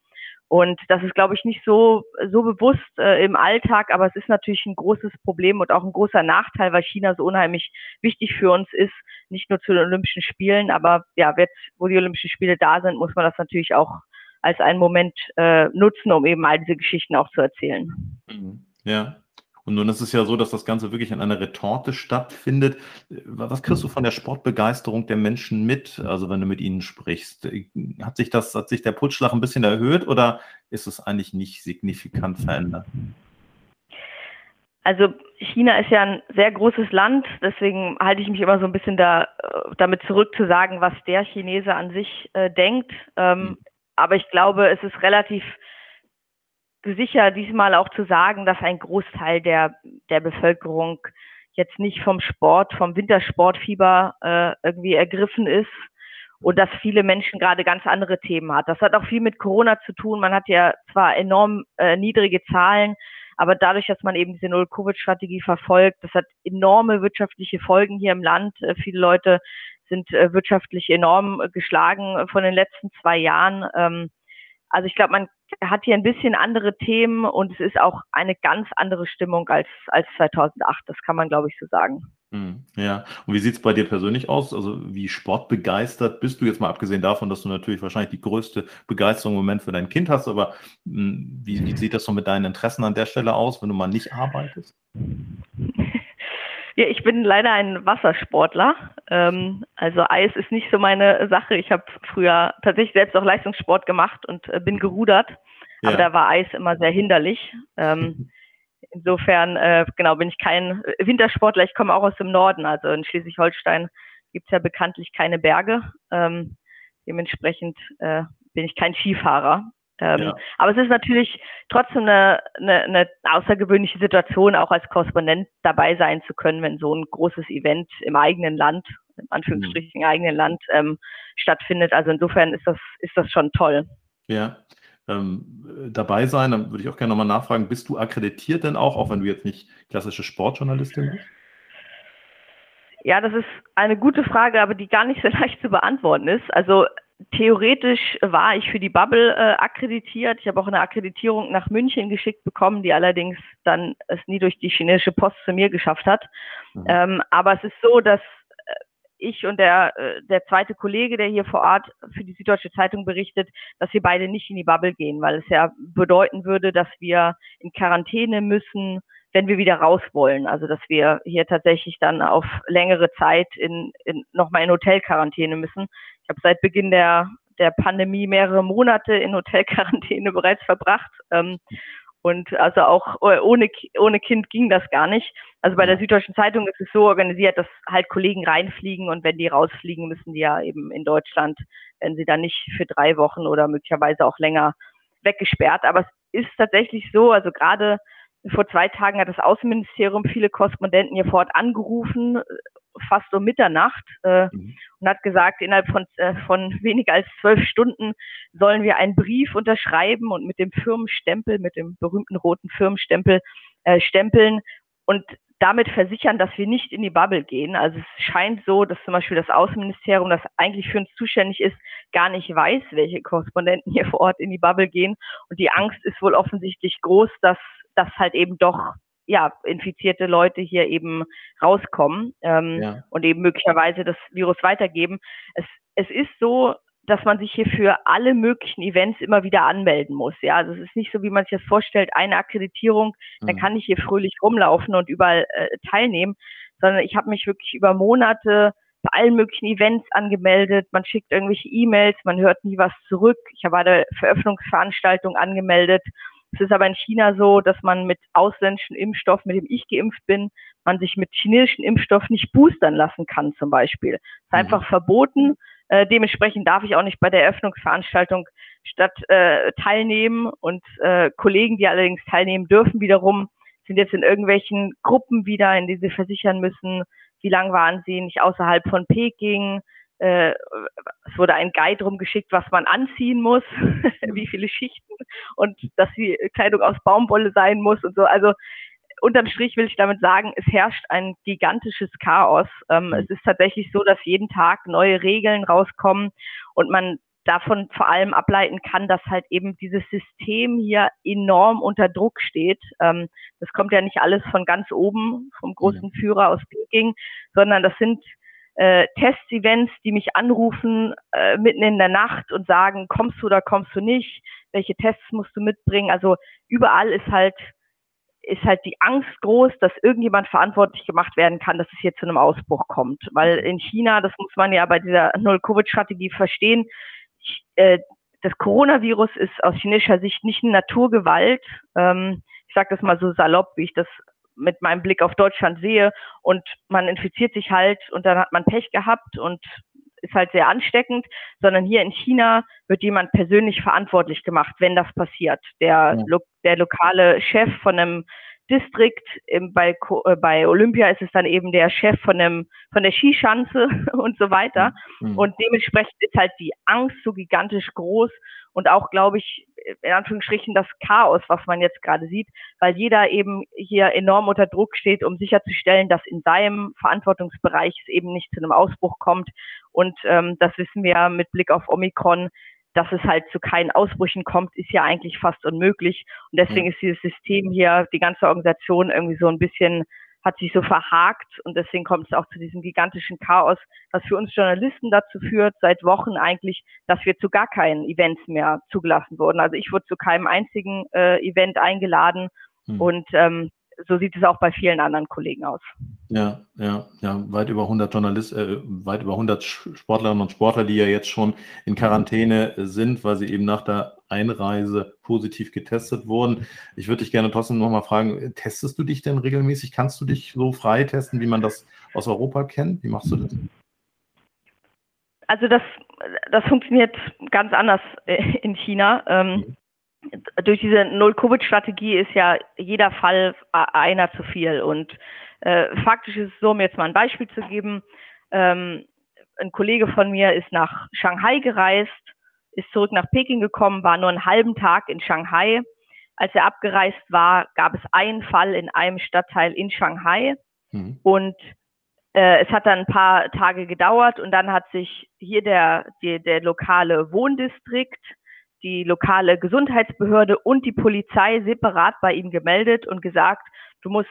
[0.49, 4.29] Und das ist, glaube ich, nicht so, so bewusst äh, im Alltag, aber es ist
[4.29, 8.51] natürlich ein großes Problem und auch ein großer Nachteil, weil China so unheimlich wichtig für
[8.51, 8.93] uns ist,
[9.29, 12.97] nicht nur zu den Olympischen Spielen, aber ja, jetzt, wo die Olympischen Spiele da sind,
[12.97, 13.91] muss man das natürlich auch
[14.41, 17.91] als einen Moment äh, nutzen, um eben all diese Geschichten auch zu erzählen.
[18.27, 18.65] Mhm.
[18.85, 19.17] Ja,
[19.67, 22.77] und nun ist es ja so, dass das Ganze wirklich in einer Retorte stattfindet.
[23.25, 25.99] Was kriegst du von der Sportbegeisterung der Menschen mit?
[25.99, 27.51] Also wenn du mit ihnen sprichst,
[28.01, 31.63] hat sich das, hat sich der Pulsschlag ein bisschen erhöht oder ist es eigentlich nicht
[31.63, 32.85] signifikant verändert?
[34.85, 38.71] Also China ist ja ein sehr großes Land, deswegen halte ich mich immer so ein
[38.71, 39.27] bisschen da, äh,
[39.77, 42.93] damit zurück zu sagen, was der Chinese an sich äh, denkt.
[43.17, 43.57] Ähm, mhm.
[43.97, 45.43] Aber ich glaube, es ist relativ
[46.83, 49.75] sicher diesmal auch zu sagen, dass ein Großteil der,
[50.09, 50.99] der Bevölkerung
[51.53, 55.67] jetzt nicht vom Sport, vom Wintersportfieber äh, irgendwie ergriffen ist
[56.39, 58.67] und dass viele Menschen gerade ganz andere Themen hat.
[58.67, 60.19] Das hat auch viel mit Corona zu tun.
[60.19, 62.95] Man hat ja zwar enorm äh, niedrige Zahlen,
[63.37, 68.23] aber dadurch, dass man eben diese Null-Covid-Strategie verfolgt, das hat enorme wirtschaftliche Folgen hier im
[68.23, 68.55] Land.
[68.61, 69.39] Äh, viele Leute
[69.89, 73.65] sind äh, wirtschaftlich enorm äh, geschlagen von den letzten zwei Jahren.
[73.75, 74.09] Ähm,
[74.69, 75.27] also ich glaube, man
[75.63, 79.67] hat hier ein bisschen andere Themen und es ist auch eine ganz andere Stimmung als,
[79.87, 80.83] als 2008.
[80.85, 82.03] Das kann man, glaube ich, so sagen.
[82.31, 84.53] Hm, ja, und wie sieht es bei dir persönlich aus?
[84.53, 88.65] Also wie sportbegeistert bist du jetzt mal abgesehen davon, dass du natürlich wahrscheinlich die größte
[88.85, 90.53] Begeisterung im Moment für dein Kind hast, aber
[90.85, 93.75] hm, wie, wie sieht das so mit deinen Interessen an der Stelle aus, wenn du
[93.75, 94.75] mal nicht arbeitest?
[96.77, 98.75] Ja, ich bin leider ein Wassersportler.
[99.09, 101.55] Ähm, also Eis ist nicht so meine Sache.
[101.55, 105.27] Ich habe früher tatsächlich selbst auch Leistungssport gemacht und äh, bin gerudert.
[105.81, 105.89] Ja.
[105.89, 107.51] Aber da war Eis immer sehr hinderlich.
[107.77, 108.29] Ähm,
[108.91, 111.63] insofern, äh, genau, bin ich kein Wintersportler.
[111.63, 112.67] Ich komme auch aus dem Norden.
[112.67, 113.89] Also in Schleswig-Holstein
[114.31, 115.81] gibt's ja bekanntlich keine Berge.
[116.11, 116.57] Ähm,
[117.07, 118.21] dementsprechend äh,
[118.53, 119.65] bin ich kein Skifahrer.
[119.99, 120.35] Ähm, ja.
[120.57, 126.21] Aber es ist natürlich trotzdem eine, eine, eine außergewöhnliche Situation, auch als Korrespondent dabei sein
[126.27, 128.85] zu können, wenn so ein großes Event im eigenen Land,
[129.17, 130.07] in Anführungsstrichen mhm.
[130.07, 130.97] eigenen Land, ähm,
[131.35, 131.93] stattfindet.
[131.93, 133.87] Also insofern ist das, ist das schon toll.
[134.27, 134.57] Ja.
[135.09, 138.97] Ähm, dabei sein, dann würde ich auch gerne nochmal nachfragen, bist du akkreditiert denn auch,
[138.97, 141.25] auch wenn du jetzt nicht klassische Sportjournalistin bist?
[143.03, 146.43] Ja, das ist eine gute Frage, aber die gar nicht so leicht zu beantworten ist.
[146.53, 146.85] Also
[147.31, 150.39] theoretisch war ich für die Bubble äh, akkreditiert.
[150.39, 154.57] Ich habe auch eine Akkreditierung nach München geschickt bekommen, die allerdings dann es nie durch
[154.59, 156.25] die chinesische Post zu mir geschafft hat.
[156.73, 156.85] Mhm.
[156.87, 158.73] Ähm, aber es ist so, dass äh,
[159.17, 163.03] ich und der, äh, der zweite Kollege, der hier vor Ort für die Süddeutsche Zeitung
[163.03, 163.49] berichtet,
[163.79, 167.35] dass wir beide nicht in die Bubble gehen, weil es ja bedeuten würde, dass wir
[167.59, 169.01] in Quarantäne müssen,
[169.33, 170.47] wenn wir wieder raus wollen.
[170.47, 175.87] Also dass wir hier tatsächlich dann auf längere Zeit in, in nochmal in Hotelquarantäne müssen.
[176.23, 181.11] Ich habe seit Beginn der, der Pandemie mehrere Monate in Hotelquarantäne bereits verbracht.
[181.31, 181.57] Ähm,
[182.23, 185.31] und also auch äh, ohne, ohne Kind ging das gar nicht.
[185.61, 189.37] Also bei der Süddeutschen Zeitung ist es so organisiert, dass halt Kollegen reinfliegen und wenn
[189.37, 191.57] die rausfliegen, müssen die ja eben in Deutschland,
[191.99, 194.73] wenn sie dann nicht für drei Wochen oder möglicherweise auch länger
[195.23, 195.83] weggesperrt.
[195.83, 196.07] Aber es
[196.43, 197.97] ist tatsächlich so, also gerade
[198.49, 202.41] vor zwei Tagen hat das Außenministerium viele Korrespondenten hier vor Ort angerufen,
[203.09, 204.75] fast um Mitternacht, äh, mhm.
[204.99, 208.13] und hat gesagt, innerhalb von, äh, von weniger als zwölf Stunden
[208.53, 213.41] sollen wir einen Brief unterschreiben und mit dem Firmenstempel, mit dem berühmten roten Firmenstempel
[213.83, 214.61] äh, stempeln
[215.05, 215.23] und
[215.59, 217.75] damit versichern, dass wir nicht in die Bubble gehen.
[217.75, 221.75] Also es scheint so, dass zum Beispiel das Außenministerium, das eigentlich für uns zuständig ist,
[222.11, 225.15] gar nicht weiß, welche Korrespondenten hier vor Ort in die Bubble gehen.
[225.49, 227.57] Und die Angst ist wohl offensichtlich groß, dass
[227.97, 228.79] das halt eben doch
[229.27, 231.23] ja, infizierte Leute hier eben
[231.61, 233.03] rauskommen ähm, ja.
[233.09, 235.19] und eben möglicherweise das Virus weitergeben.
[235.53, 236.75] Es, es ist so,
[237.07, 240.33] dass man sich hier für alle möglichen Events immer wieder anmelden muss.
[240.41, 243.47] Ja, also es ist nicht so, wie man sich das vorstellt, eine Akkreditierung, mhm.
[243.47, 246.35] dann kann ich hier fröhlich rumlaufen und überall äh, teilnehmen,
[246.79, 250.87] sondern ich habe mich wirklich über Monate bei allen möglichen Events angemeldet.
[250.91, 253.37] Man schickt irgendwelche E-Mails, man hört nie was zurück.
[253.53, 256.03] Ich habe bei der Veröffentlichungsveranstaltung angemeldet
[256.53, 260.25] es ist aber in China so, dass man mit ausländischen Impfstoff, mit dem ich geimpft
[260.25, 260.49] bin,
[260.85, 264.13] man sich mit chinesischen Impfstoff nicht boostern lassen kann zum Beispiel.
[264.13, 264.59] Das ist mhm.
[264.59, 265.55] einfach verboten.
[265.89, 268.47] Äh, dementsprechend darf ich auch nicht bei der Eröffnungsveranstaltung
[268.83, 273.49] statt äh, teilnehmen und äh, Kollegen, die allerdings teilnehmen dürfen, wiederum
[273.85, 277.03] sind jetzt in irgendwelchen Gruppen wieder, in denen sie versichern müssen,
[277.41, 279.81] wie lang waren sie nicht außerhalb von Peking,
[280.19, 283.63] äh, es wurde ein Guide rumgeschickt, was man anziehen muss,
[284.21, 285.13] wie viele Schichten
[285.55, 288.23] und dass die Kleidung aus Baumwolle sein muss und so.
[288.23, 288.53] Also
[289.21, 292.67] unterm Strich will ich damit sagen, es herrscht ein gigantisches Chaos.
[292.89, 293.13] Ähm, mhm.
[293.13, 296.31] Es ist tatsächlich so, dass jeden Tag neue Regeln rauskommen
[296.73, 302.09] und man davon vor allem ableiten kann, dass halt eben dieses System hier enorm unter
[302.09, 302.81] Druck steht.
[302.99, 307.15] Ähm, das kommt ja nicht alles von ganz oben, vom großen Führer aus Peking,
[307.53, 308.21] sondern das sind
[308.77, 313.61] äh, Testevents, die mich anrufen äh, mitten in der Nacht und sagen, kommst du oder
[313.61, 314.43] kommst du nicht?
[314.71, 316.11] Welche Tests musst du mitbringen?
[316.11, 316.35] Also
[316.67, 317.55] überall ist halt
[318.43, 322.25] ist halt die Angst groß, dass irgendjemand verantwortlich gemacht werden kann, dass es hier zu
[322.25, 323.21] einem Ausbruch kommt.
[323.33, 326.85] Weil in China, das muss man ja bei dieser Null-Covid-Strategie verstehen,
[327.75, 327.99] äh,
[328.41, 331.61] das Coronavirus ist aus chinesischer Sicht nicht eine Naturgewalt.
[331.97, 334.07] Ähm, ich sage das mal so salopp, wie ich das
[334.57, 338.65] mit meinem Blick auf Deutschland sehe und man infiziert sich halt und dann hat man
[338.65, 339.63] Pech gehabt und
[340.21, 341.25] ist halt sehr ansteckend,
[341.61, 345.59] sondern hier in China wird jemand persönlich verantwortlich gemacht, wenn das passiert.
[345.79, 346.17] Der,
[346.63, 348.25] der lokale Chef von einem
[348.69, 353.03] District im, bei, äh, bei Olympia ist es dann eben der Chef von dem von
[353.03, 354.93] der Skischanze und so weiter.
[355.19, 355.37] Mhm.
[355.37, 358.31] und dementsprechend ist halt die Angst so gigantisch groß
[358.73, 359.65] und auch glaube ich
[360.01, 362.47] in Anführungsstrichen das Chaos, was man jetzt gerade sieht,
[362.79, 368.13] weil jeder eben hier enorm unter Druck steht, um sicherzustellen, dass in seinem Verantwortungsbereich es
[368.13, 369.49] eben nicht zu einem Ausbruch kommt.
[369.91, 372.49] Und ähm, das wissen wir mit Blick auf Omikron
[372.97, 376.25] dass es halt zu keinen Ausbrüchen kommt, ist ja eigentlich fast unmöglich.
[376.51, 380.03] Und deswegen ist dieses System hier, die ganze Organisation irgendwie so ein bisschen,
[380.43, 383.77] hat sich so verhakt und deswegen kommt es auch zu diesem gigantischen Chaos,
[384.11, 388.41] was für uns Journalisten dazu führt, seit Wochen eigentlich, dass wir zu gar keinen Events
[388.47, 389.59] mehr zugelassen wurden.
[389.59, 392.47] Also ich wurde zu keinem einzigen äh, Event eingeladen
[392.87, 393.01] hm.
[393.01, 393.69] und ähm,
[394.07, 395.81] so sieht es auch bei vielen anderen Kollegen aus.
[396.29, 400.95] Ja, ja, ja, weit über 100 Journalisten, äh, weit über 100 Sportlerinnen und Sportler, die
[400.95, 401.53] ja jetzt schon
[401.85, 406.67] in Quarantäne sind, weil sie eben nach der Einreise positiv getestet wurden.
[406.95, 409.91] Ich würde dich gerne trotzdem nochmal fragen, testest du dich denn regelmäßig?
[409.91, 413.03] Kannst du dich so frei testen, wie man das aus Europa kennt?
[413.03, 413.55] Wie machst du das?
[415.47, 415.81] Also das,
[416.51, 417.15] das funktioniert
[417.51, 419.23] ganz anders äh, in China.
[419.27, 419.77] Ähm, mhm
[420.63, 424.81] durch diese Null-Covid-Strategie ist ja jeder Fall einer zu viel.
[424.81, 425.11] Und
[425.61, 428.03] äh, faktisch ist es so, um jetzt mal ein Beispiel zu geben,
[428.51, 429.05] ähm,
[429.59, 432.11] ein Kollege von mir ist nach Shanghai gereist,
[432.73, 435.81] ist zurück nach Peking gekommen, war nur einen halben Tag in Shanghai.
[436.35, 440.55] Als er abgereist war, gab es einen Fall in einem Stadtteil in Shanghai.
[440.91, 441.19] Mhm.
[441.23, 441.55] Und
[442.33, 446.37] äh, es hat dann ein paar Tage gedauert und dann hat sich hier der, der,
[446.37, 448.23] der lokale Wohndistrikt
[448.83, 453.67] die lokale Gesundheitsbehörde und die Polizei separat bei ihm gemeldet und gesagt,
[454.01, 454.29] du musst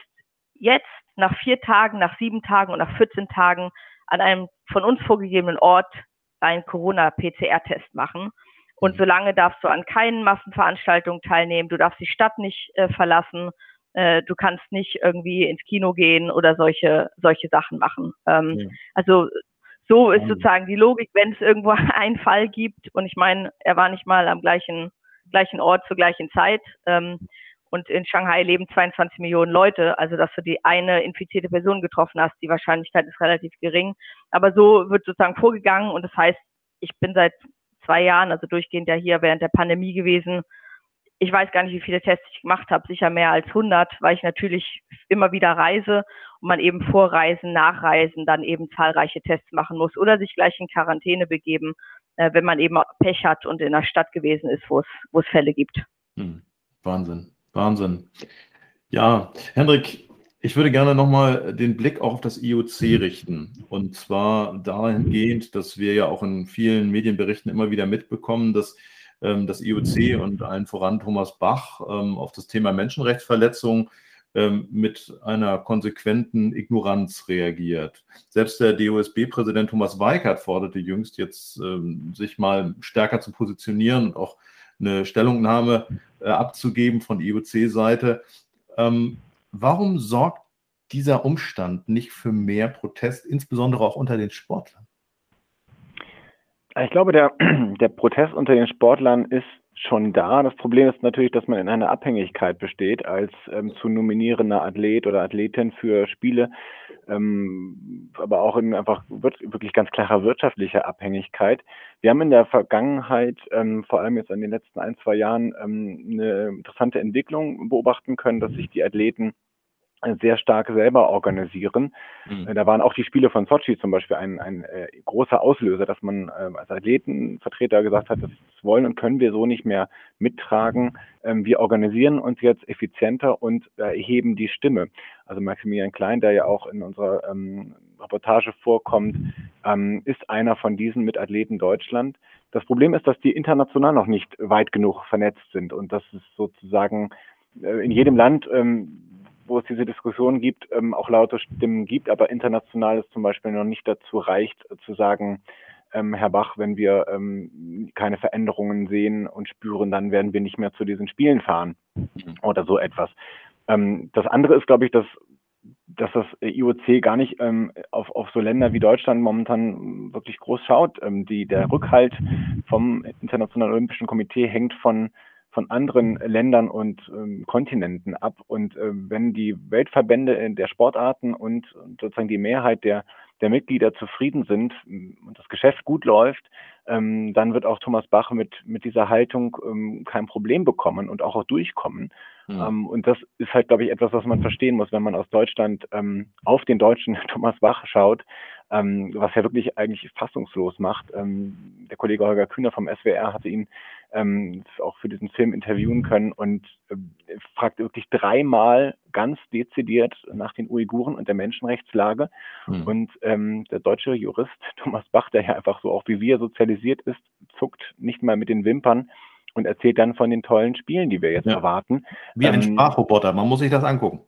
[0.55, 3.69] jetzt nach vier Tagen, nach sieben Tagen und nach 14 Tagen
[4.07, 5.93] an einem von uns vorgegebenen Ort
[6.39, 8.31] einen Corona-PCR-Test machen.
[8.75, 8.97] Und mhm.
[8.99, 13.51] solange darfst du an keinen Massenveranstaltungen teilnehmen, du darfst die Stadt nicht äh, verlassen,
[13.93, 18.13] äh, du kannst nicht irgendwie ins Kino gehen oder solche, solche Sachen machen.
[18.27, 18.67] Ähm, ja.
[18.93, 19.27] Also
[19.87, 22.93] so ist sozusagen die Logik, wenn es irgendwo einen Fall gibt.
[22.93, 24.91] Und ich meine, er war nicht mal am gleichen,
[25.31, 26.61] gleichen Ort zur gleichen Zeit.
[26.85, 27.19] Ähm,
[27.69, 29.97] und in Shanghai leben 22 Millionen Leute.
[29.99, 33.93] Also, dass du die eine infizierte Person getroffen hast, die Wahrscheinlichkeit ist relativ gering.
[34.31, 35.91] Aber so wird sozusagen vorgegangen.
[35.91, 36.39] Und das heißt,
[36.79, 37.33] ich bin seit
[37.85, 40.43] zwei Jahren, also durchgehend ja hier während der Pandemie gewesen.
[41.19, 44.15] Ich weiß gar nicht, wie viele Tests ich gemacht habe, sicher mehr als 100, weil
[44.15, 46.03] ich natürlich immer wieder reise
[46.41, 50.33] und man eben vor Reisen, nach Reisen dann eben zahlreiche Tests machen muss oder sich
[50.35, 51.73] gleich in Quarantäne begeben,
[52.17, 55.53] äh, wenn man eben Pech hat und in einer Stadt gewesen ist, wo es, Fälle
[55.53, 55.81] gibt.
[56.17, 56.43] Hm.
[56.83, 58.09] Wahnsinn, Wahnsinn.
[58.89, 60.07] Ja, Hendrik,
[60.39, 63.65] ich würde gerne nochmal den Blick auch auf das IOC richten.
[63.69, 68.77] Und zwar dahingehend, dass wir ja auch in vielen Medienberichten immer wieder mitbekommen, dass
[69.19, 73.89] das IOC und allen voran Thomas Bach ähm, auf das Thema Menschenrechtsverletzung
[74.35, 78.03] ähm, mit einer konsequenten Ignoranz reagiert.
[78.29, 84.15] Selbst der DOSB-Präsident Thomas Weikert forderte jüngst jetzt, ähm, sich mal stärker zu positionieren und
[84.15, 84.37] auch
[84.79, 85.87] eine Stellungnahme
[86.19, 88.23] äh, abzugeben von IOC-Seite.
[88.77, 89.17] Ähm,
[89.51, 90.43] warum sorgt
[90.91, 94.86] dieser Umstand nicht für mehr Protest, insbesondere auch unter den Sportlern?
[96.83, 97.33] Ich glaube, der,
[97.79, 100.41] der Protest unter den Sportlern ist schon da.
[100.41, 105.05] Das Problem ist natürlich, dass man in einer Abhängigkeit besteht als ähm, zu nominierender Athlet
[105.05, 106.49] oder Athletin für Spiele,
[107.07, 111.61] ähm, aber auch in einfach wirklich ganz klarer wirtschaftlicher Abhängigkeit.
[112.01, 115.53] Wir haben in der Vergangenheit, ähm, vor allem jetzt in den letzten ein, zwei Jahren,
[115.63, 119.33] ähm, eine interessante Entwicklung beobachten können, dass sich die Athleten
[120.21, 121.93] sehr stark selber organisieren.
[122.29, 122.53] Mhm.
[122.53, 126.01] Da waren auch die Spiele von Sochi zum Beispiel ein, ein äh, großer Auslöser, dass
[126.01, 128.31] man äh, als Athletenvertreter gesagt hat, das
[128.61, 130.97] wollen und können wir so nicht mehr mittragen.
[131.23, 134.89] Ähm, wir organisieren uns jetzt effizienter und äh, erheben die Stimme.
[135.25, 139.15] Also Maximilian Klein, der ja auch in unserer ähm, Reportage vorkommt,
[139.65, 142.17] ähm, ist einer von diesen mit Athleten Deutschland.
[142.51, 146.21] Das Problem ist, dass die international noch nicht weit genug vernetzt sind und dass es
[146.35, 147.09] sozusagen
[147.61, 149.01] äh, in jedem Land ähm,
[149.47, 153.51] wo es diese Diskussion gibt, ähm, auch laute Stimmen gibt, aber international es zum Beispiel
[153.51, 155.41] noch nicht dazu reicht, äh, zu sagen,
[155.93, 160.57] ähm, Herr Bach, wenn wir ähm, keine Veränderungen sehen und spüren, dann werden wir nicht
[160.57, 161.75] mehr zu diesen Spielen fahren
[162.41, 163.09] oder so etwas.
[163.67, 165.05] Ähm, das andere ist, glaube ich, dass
[165.87, 170.61] dass das IOC gar nicht ähm, auf, auf so Länder wie Deutschland momentan wirklich groß
[170.65, 170.99] schaut.
[171.01, 172.13] Ähm, die, der Rückhalt
[172.67, 175.09] vom Internationalen Olympischen Komitee hängt von
[175.51, 178.35] von anderen Ländern und ähm, Kontinenten ab.
[178.47, 181.65] Und äh, wenn die Weltverbände der Sportarten und,
[181.99, 183.05] sozusagen die Mehrheit der,
[183.41, 186.43] der Mitglieder zufrieden sind und das Geschäft gut läuft,
[186.87, 191.21] ähm, dann wird auch Thomas Bach mit, mit dieser Haltung ähm, kein Problem bekommen und
[191.21, 192.11] auch, auch durchkommen.
[192.47, 192.67] Ja.
[192.67, 195.29] Ähm, und das ist halt, glaube ich, etwas, was man verstehen muss, wenn man aus
[195.29, 198.23] Deutschland ähm, auf den deutschen Thomas Bach schaut,
[198.71, 201.11] ähm, was ja wirklich eigentlich fassungslos macht.
[201.13, 203.67] Ähm, der Kollege Holger Kühner vom SWR hatte ihn
[204.13, 206.95] ähm, auch für diesen Film interviewen können und äh,
[207.55, 212.29] fragt wirklich dreimal ganz dezidiert nach den Uiguren und der Menschenrechtslage.
[212.67, 212.83] Mhm.
[212.83, 217.01] Und ähm, der deutsche Jurist Thomas Bach, der ja einfach so auch wie wir sozialisiert
[217.01, 217.19] ist,
[217.59, 219.09] zuckt nicht mal mit den Wimpern
[219.53, 221.53] und erzählt dann von den tollen Spielen, die wir jetzt ja.
[221.53, 222.05] erwarten.
[222.35, 224.21] Wie ein ähm, Sprachroboter, man muss sich das angucken.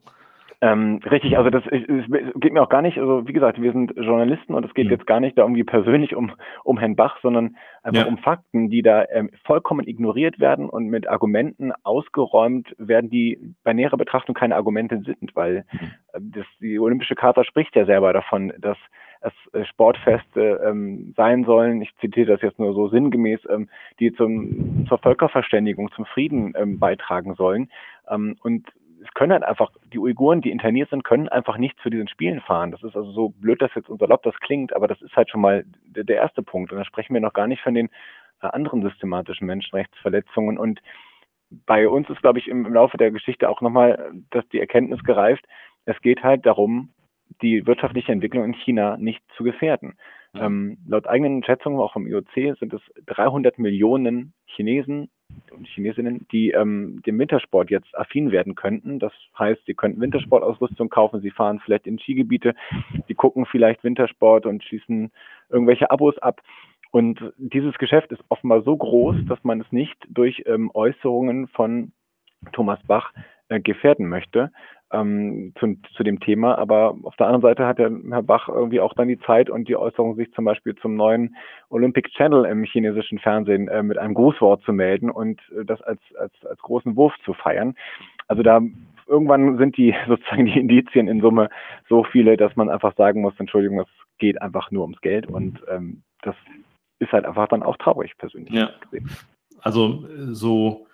[0.61, 3.71] Ähm, richtig, also das es, es geht mir auch gar nicht, also wie gesagt, wir
[3.71, 4.91] sind Journalisten und es geht ja.
[4.91, 6.33] jetzt gar nicht da irgendwie persönlich um,
[6.65, 8.07] um Herrn Bach, sondern einfach ja.
[8.07, 13.71] um Fakten, die da ähm, vollkommen ignoriert werden und mit Argumenten ausgeräumt werden, die bei
[13.71, 15.79] näherer Betrachtung keine Argumente sind, weil mhm.
[16.11, 18.77] äh, das, die Olympische Charta spricht ja selber davon, dass
[19.21, 23.69] es äh, Sportfeste ähm, sein sollen, ich zitiere das jetzt nur so sinngemäß, ähm,
[23.99, 27.69] die zum, zur Völkerverständigung, zum Frieden ähm, beitragen sollen.
[28.09, 28.67] Ähm, und
[29.01, 32.41] es können halt einfach, die Uiguren, die interniert sind, können einfach nicht zu diesen Spielen
[32.41, 32.71] fahren.
[32.71, 35.29] Das ist also so blöd, dass jetzt unser Lob das klingt, aber das ist halt
[35.29, 36.71] schon mal der, der erste Punkt.
[36.71, 37.89] Und da sprechen wir noch gar nicht von den
[38.41, 40.57] äh, anderen systematischen Menschenrechtsverletzungen.
[40.57, 40.81] Und
[41.49, 45.03] bei uns ist, glaube ich, im, im Laufe der Geschichte auch nochmal, dass die Erkenntnis
[45.03, 45.45] gereift,
[45.85, 46.93] es geht halt darum,
[47.41, 49.97] die wirtschaftliche Entwicklung in China nicht zu gefährden.
[50.35, 55.09] Ähm, laut eigenen Schätzungen, auch vom IOC, sind es 300 Millionen Chinesen
[55.51, 58.99] und Chinesinnen, die ähm, dem Wintersport jetzt affin werden könnten.
[58.99, 62.55] Das heißt, sie könnten Wintersportausrüstung kaufen, sie fahren vielleicht in Skigebiete,
[63.07, 65.11] sie gucken vielleicht Wintersport und schließen
[65.49, 66.41] irgendwelche Abos ab.
[66.91, 71.91] Und dieses Geschäft ist offenbar so groß, dass man es nicht durch ähm, Äußerungen von
[72.51, 73.13] Thomas Bach
[73.49, 74.51] äh, gefährden möchte
[74.91, 76.57] ähm, zu, zu dem Thema.
[76.57, 79.67] Aber auf der anderen Seite hat der Herr Bach irgendwie auch dann die Zeit und
[79.67, 81.35] die Äußerung, sich zum Beispiel zum neuen
[81.69, 86.01] Olympic Channel im chinesischen Fernsehen äh, mit einem Grußwort zu melden und äh, das als,
[86.17, 87.75] als, als großen Wurf zu feiern.
[88.27, 88.61] Also da
[89.07, 91.49] irgendwann sind die sozusagen die Indizien in Summe
[91.87, 93.87] so viele, dass man einfach sagen muss, Entschuldigung, es
[94.17, 96.35] geht einfach nur ums Geld und ähm, das
[96.99, 98.53] ist halt einfach dann auch traurig persönlich.
[98.53, 98.71] Ja.
[99.61, 100.87] Also so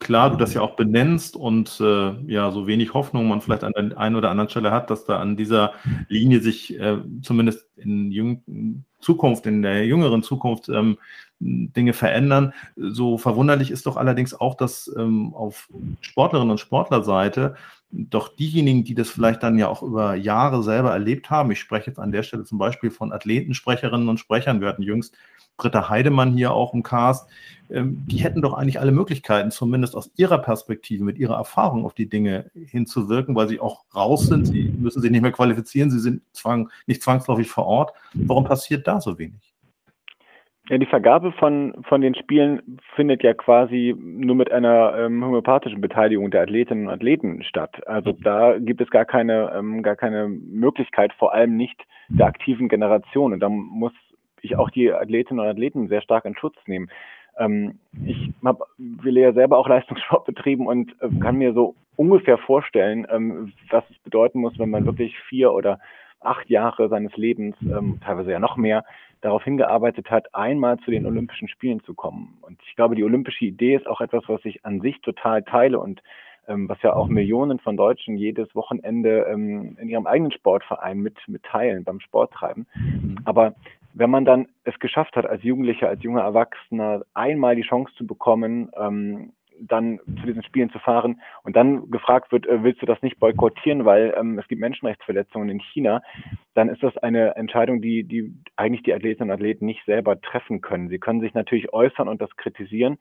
[0.00, 3.72] klar du das ja auch benennst und äh, ja, so wenig Hoffnung man vielleicht an
[3.76, 5.72] der einen oder anderen Stelle hat, dass da an dieser
[6.08, 10.98] Linie sich äh, zumindest in Zukunft, in der jüngeren Zukunft, ähm,
[11.38, 12.54] Dinge verändern.
[12.76, 15.68] So verwunderlich ist doch allerdings auch, dass ähm, auf
[16.00, 17.56] Sportlerinnen und Sportlerseite
[17.90, 21.88] doch diejenigen, die das vielleicht dann ja auch über Jahre selber erlebt haben, ich spreche
[21.88, 25.14] jetzt an der Stelle zum Beispiel von Athletensprecherinnen und Sprechern, wir hatten jüngst
[25.56, 27.28] Britta Heidemann hier auch im Cast,
[27.70, 31.94] ähm, die hätten doch eigentlich alle Möglichkeiten, zumindest aus ihrer Perspektive, mit ihrer Erfahrung auf
[31.94, 35.98] die Dinge hinzuwirken, weil sie auch raus sind, sie müssen sich nicht mehr qualifizieren, sie
[35.98, 37.92] sind zwang, nicht zwangsläufig vor Ort.
[38.14, 39.56] Warum passiert da so wenig?
[40.68, 45.80] Ja, die Vergabe von, von den Spielen findet ja quasi nur mit einer ähm, homöopathischen
[45.80, 47.86] Beteiligung der Athletinnen und Athleten statt.
[47.86, 52.68] Also da gibt es gar keine, ähm, gar keine Möglichkeit, vor allem nicht der aktiven
[52.68, 53.32] Generation.
[53.32, 53.92] Und da muss
[54.42, 56.90] ich auch die Athletinnen und Athleten sehr stark in Schutz nehmen.
[57.38, 62.38] Ähm, ich habe will ja selber auch Leistungssport betrieben und äh, kann mir so ungefähr
[62.38, 65.78] vorstellen, ähm, was es bedeuten muss, wenn man wirklich vier oder
[66.20, 68.84] acht Jahre seines Lebens, ähm, teilweise ja noch mehr,
[69.20, 72.38] darauf hingearbeitet hat, einmal zu den Olympischen Spielen zu kommen.
[72.42, 75.78] Und ich glaube, die olympische Idee ist auch etwas, was ich an sich total teile
[75.78, 76.02] und
[76.48, 81.16] ähm, was ja auch Millionen von Deutschen jedes Wochenende ähm, in ihrem eigenen Sportverein mit,
[81.26, 82.66] mit teilen, beim Sport treiben.
[82.74, 83.18] Mhm.
[83.24, 83.54] Aber
[83.96, 88.06] wenn man dann es geschafft hat, als Jugendlicher, als junger Erwachsener einmal die Chance zu
[88.06, 92.86] bekommen, ähm, dann zu diesen Spielen zu fahren und dann gefragt wird, äh, willst du
[92.86, 96.02] das nicht boykottieren, weil ähm, es gibt Menschenrechtsverletzungen in China,
[96.52, 100.60] dann ist das eine Entscheidung, die, die eigentlich die Athletinnen und Athleten nicht selber treffen
[100.60, 100.90] können.
[100.90, 102.98] Sie können sich natürlich äußern und das kritisieren,